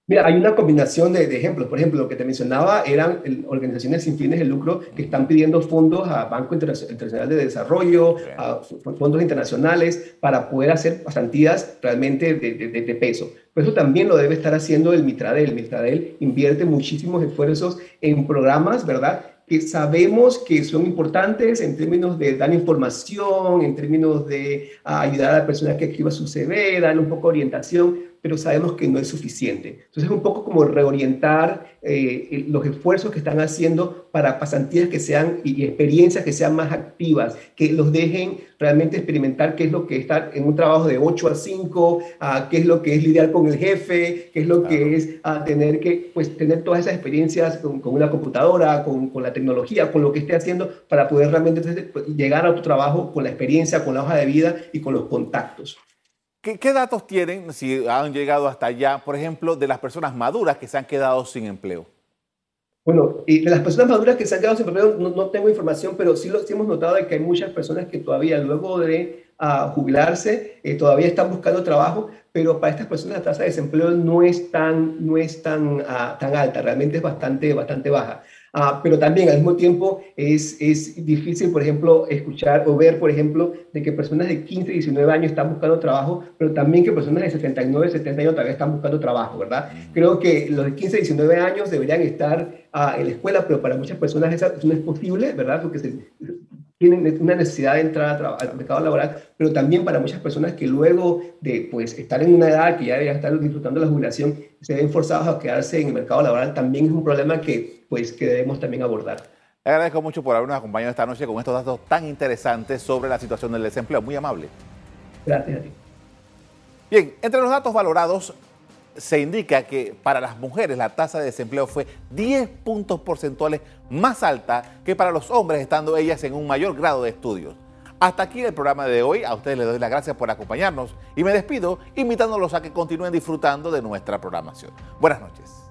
Mira, 0.09 0.25
hay 0.25 0.35
una 0.35 0.55
combinación 0.55 1.11
de, 1.11 1.23
ejemplos. 1.35 1.67
Por 1.67 1.79
ejemplo, 1.79 1.99
lo 1.99 2.07
que 2.07 2.15
te 2.15 2.23
mencionaba 2.23 2.83
eran 2.83 3.21
organizaciones 3.45 4.03
sin 4.03 4.17
fines 4.17 4.39
de 4.39 4.45
lucro 4.45 4.79
que 4.95 5.01
están 5.01 5.27
pidiendo 5.27 5.61
fondos 5.61 6.07
a 6.07 6.23
Banco 6.25 6.53
Internacional 6.53 7.27
de 7.27 7.35
Desarrollo, 7.35 8.15
a 8.37 8.61
fondos 8.97 9.21
internacionales, 9.21 10.15
para 10.21 10.49
poder 10.49 10.71
hacer 10.71 11.03
pasantías 11.03 11.77
realmente 11.81 12.35
de, 12.35 12.53
de, 12.53 12.95
peso. 12.95 13.33
Pero 13.53 13.67
eso 13.67 13.75
también 13.75 14.07
lo 14.07 14.15
debe 14.15 14.35
estar 14.35 14.53
haciendo 14.53 14.93
el 14.93 15.03
Mitradel. 15.03 15.49
El 15.49 15.55
Mitradel 15.55 16.15
invierte 16.21 16.63
muchísimos 16.63 17.21
esfuerzos 17.21 17.77
en 17.99 18.25
programas, 18.25 18.85
¿verdad? 18.85 19.25
que 19.47 19.61
sabemos 19.61 20.39
que 20.39 20.61
son 20.65 20.85
importantes 20.85 21.61
en 21.61 21.77
términos 21.77 22.19
de 22.19 22.35
dar 22.35 22.53
información, 22.53 23.61
en 23.61 23.75
términos 23.75 24.27
de 24.27 24.71
ayudar 24.83 25.35
a 25.35 25.39
la 25.39 25.45
persona 25.45 25.77
que 25.77 25.85
escriba 25.85 26.11
su 26.11 26.27
CV, 26.27 26.81
darle 26.81 27.01
un 27.01 27.07
poco 27.07 27.27
de 27.27 27.39
orientación, 27.39 27.97
pero 28.27 28.37
sabemos 28.37 28.73
que 28.73 28.89
no 28.89 28.99
es 28.99 29.07
suficiente. 29.07 29.69
Entonces 29.85 30.03
es 30.03 30.09
un 30.09 30.19
poco 30.19 30.43
como 30.43 30.65
reorientar 30.65 31.77
eh, 31.81 32.43
los 32.49 32.65
esfuerzos 32.65 33.09
que 33.09 33.19
están 33.19 33.39
haciendo 33.39 34.09
para 34.11 34.37
pasantías 34.37 34.89
que 34.89 34.99
sean 34.99 35.39
y, 35.45 35.63
experiencias 35.63 36.25
que 36.25 36.33
sean 36.33 36.53
más 36.53 36.73
activas, 36.73 37.37
que 37.55 37.71
los 37.71 37.89
dejen 37.93 38.39
realmente 38.59 38.97
experimentar 38.97 39.55
qué 39.55 39.63
es 39.63 39.71
lo 39.71 39.87
que 39.87 39.95
es 39.95 40.01
estar 40.01 40.31
en 40.33 40.43
un 40.43 40.57
trabajo 40.57 40.89
de 40.89 40.97
8 40.97 41.29
a 41.29 41.35
5, 41.35 41.99
qué 42.49 42.57
es 42.57 42.65
lo 42.65 42.81
que 42.81 42.95
es 42.95 43.03
lidiar 43.03 43.31
con 43.31 43.47
el 43.47 43.55
jefe, 43.55 44.29
qué 44.33 44.41
es 44.41 44.47
lo 44.47 44.63
que 44.63 44.95
es 44.97 45.21
tener 45.45 45.79
que 45.79 46.11
pues 46.13 46.35
tener 46.35 46.65
todas 46.65 46.81
esas 46.81 46.95
experiencias 46.95 47.59
con, 47.59 47.79
una 47.85 48.09
computadora, 48.09 48.83
con, 48.83 49.07
con, 49.07 49.23
la 49.23 49.31
tecnología, 49.31 49.89
con 49.89 50.01
lo 50.01 50.11
que 50.11 50.19
esté 50.19 50.35
haciendo 50.35 50.69
para 50.89 51.07
poder 51.07 51.31
realmente 51.31 51.93
llegar 52.13 52.45
a 52.45 52.53
tu 52.53 52.61
trabajo 52.61 53.13
con 53.13 53.23
la 53.23 53.29
experiencia, 53.29 53.85
con 53.85 53.93
la 53.93 54.03
hoja 54.03 54.17
de 54.17 54.25
vida 54.25 54.57
y 54.73 54.81
con 54.81 54.93
los 54.93 55.05
contactos. 55.05 55.77
¿Qué, 56.41 56.73
datos 56.73 57.05
tienen, 57.07 57.51
si 57.51 57.85
han 57.87 58.13
llegado 58.13 58.47
hasta 58.47 58.67
allá, 58.67 58.99
por 59.03 59.15
ejemplo, 59.15 59.55
de 59.55 59.67
las 59.67 59.79
personas 59.79 60.15
maduras 60.15 60.57
que 60.57 60.67
se 60.67 60.77
han 60.77 60.85
quedado 60.85 61.25
sin 61.25 61.45
empleo? 61.45 61.85
Bueno, 62.85 63.23
y 63.25 63.39
de 63.39 63.49
las 63.49 63.59
personas 63.59 63.89
maduras 63.89 64.15
que 64.15 64.25
se 64.25 64.35
han 64.35 64.41
quedado 64.41 64.55
sin 64.55 64.65
empleo 64.65 64.95
no, 64.97 65.29
tengo 65.29 65.49
información, 65.49 65.95
pero 65.97 66.15
sí, 66.15 66.29
lo, 66.29 66.39
hemos 66.47 66.67
notado 66.67 66.95
de 66.95 67.05
que 67.05 67.15
hay 67.15 67.19
muchas 67.19 67.51
personas 67.51 67.87
que 67.87 67.97
todavía 67.97 68.37
luego 68.37 68.79
de 68.79 69.25
uh, 69.41 69.69
jubilarse 69.71 70.59
eh, 70.63 70.75
todavía 70.75 71.07
están 71.07 71.29
buscando 71.29 71.63
trabajo, 71.63 72.09
pero 72.31 72.61
para 72.61 72.71
estas 72.71 72.87
personas 72.87 73.17
la 73.17 73.23
tasa 73.25 73.41
de 73.41 73.49
desempleo 73.49 73.91
no 73.91 74.21
es 74.21 74.49
tan, 74.49 75.05
no 75.05 75.17
es 75.17 75.41
tan, 75.41 75.81
uh, 75.81 76.17
tan 76.17 76.33
alta, 76.33 76.61
realmente 76.61 76.97
es 76.97 77.03
bastante, 77.03 77.53
bastante 77.53 77.89
baja. 77.89 78.23
Ah, 78.59 78.79
pero 78.81 78.97
también 78.97 79.29
al 79.29 79.35
mismo 79.35 79.55
tiempo 79.55 80.01
es, 80.15 80.57
es 80.59 81.05
difícil, 81.05 81.51
por 81.51 81.61
ejemplo, 81.61 82.07
escuchar 82.09 82.63
o 82.65 82.75
ver, 82.75 82.97
por 82.97 83.11
ejemplo, 83.11 83.53
de 83.71 83.83
que 83.83 83.91
personas 83.91 84.29
de 84.29 84.43
15, 84.45 84.71
19 84.71 85.11
años 85.11 85.29
están 85.29 85.51
buscando 85.51 85.77
trabajo, 85.77 86.23
pero 86.39 86.51
también 86.53 86.83
que 86.83 86.91
personas 86.91 87.21
de 87.21 87.29
79, 87.29 87.91
70 87.91 88.19
años 88.19 88.33
todavía 88.33 88.53
están 88.53 88.71
buscando 88.71 88.99
trabajo, 88.99 89.37
¿verdad? 89.37 89.69
Creo 89.93 90.17
que 90.17 90.47
los 90.49 90.65
de 90.65 90.73
15, 90.73 90.97
19 90.97 91.35
años 91.35 91.69
deberían 91.69 92.01
estar 92.01 92.51
ah, 92.77 92.95
en 92.97 93.05
la 93.05 93.11
escuela, 93.11 93.45
pero 93.47 93.61
para 93.61 93.75
muchas 93.75 93.97
personas 93.97 94.33
eso 94.33 94.51
no 94.63 94.73
es 94.73 94.79
posible, 94.79 95.33
¿verdad? 95.33 95.61
Porque 95.61 95.79
se, 95.79 95.93
tienen 96.77 97.17
una 97.21 97.35
necesidad 97.35 97.73
de 97.73 97.81
entrar 97.81 98.23
al 98.23 98.55
mercado 98.55 98.81
laboral, 98.81 99.17
pero 99.35 99.51
también 99.51 99.83
para 99.83 99.99
muchas 99.99 100.19
personas 100.19 100.53
que 100.53 100.67
luego 100.67 101.23
de 101.41 101.67
pues, 101.71 101.97
estar 101.97 102.21
en 102.21 102.35
una 102.35 102.49
edad 102.49 102.77
que 102.77 102.85
ya 102.85 102.93
deberían 102.93 103.15
estar 103.15 103.39
disfrutando 103.39 103.79
de 103.79 103.87
la 103.87 103.91
jubilación, 103.91 104.35
se 104.61 104.75
ven 104.75 104.89
forzados 104.91 105.27
a 105.27 105.39
quedarse 105.39 105.81
en 105.81 105.87
el 105.87 105.93
mercado 105.93 106.21
laboral, 106.21 106.53
también 106.53 106.85
es 106.85 106.91
un 106.91 107.03
problema 107.03 107.41
que, 107.41 107.85
pues, 107.89 108.13
que 108.13 108.27
debemos 108.27 108.59
también 108.59 108.83
abordar. 108.83 109.17
Le 109.65 109.71
agradezco 109.71 110.01
mucho 110.01 110.23
por 110.23 110.35
habernos 110.35 110.57
acompañado 110.57 110.91
esta 110.91 111.05
noche 111.05 111.25
con 111.25 111.39
estos 111.39 111.53
datos 111.53 111.79
tan 111.87 112.07
interesantes 112.07 112.81
sobre 112.81 113.09
la 113.09 113.19
situación 113.19 113.51
del 113.51 113.63
desempleo. 113.63 114.01
Muy 114.01 114.15
amable. 114.15 114.47
Gracias 115.25 115.59
a 115.59 115.61
ti. 115.61 115.71
Bien, 116.89 117.13
entre 117.21 117.41
los 117.41 117.49
datos 117.49 117.73
valorados 117.73 118.33
se 118.97 119.19
indica 119.19 119.63
que 119.63 119.95
para 120.01 120.19
las 120.19 120.37
mujeres 120.37 120.77
la 120.77 120.95
tasa 120.95 121.19
de 121.19 121.25
desempleo 121.25 121.67
fue 121.67 121.87
10 122.11 122.49
puntos 122.63 123.01
porcentuales 123.01 123.61
más 123.89 124.23
alta 124.23 124.79
que 124.83 124.95
para 124.95 125.11
los 125.11 125.31
hombres, 125.31 125.61
estando 125.61 125.97
ellas 125.97 126.23
en 126.23 126.33
un 126.33 126.47
mayor 126.47 126.75
grado 126.75 127.03
de 127.03 127.09
estudios. 127.09 127.55
Hasta 127.99 128.23
aquí 128.23 128.43
el 128.43 128.53
programa 128.53 128.85
de 128.85 129.01
hoy. 129.01 129.23
A 129.23 129.33
ustedes 129.33 129.57
les 129.57 129.67
doy 129.67 129.79
las 129.79 129.89
gracias 129.89 130.15
por 130.15 130.29
acompañarnos 130.29 130.95
y 131.15 131.23
me 131.23 131.31
despido 131.31 131.79
invitándolos 131.95 132.53
a 132.53 132.61
que 132.61 132.71
continúen 132.71 133.11
disfrutando 133.11 133.71
de 133.71 133.81
nuestra 133.81 134.21
programación. 134.21 134.71
Buenas 134.99 135.21
noches. 135.21 135.66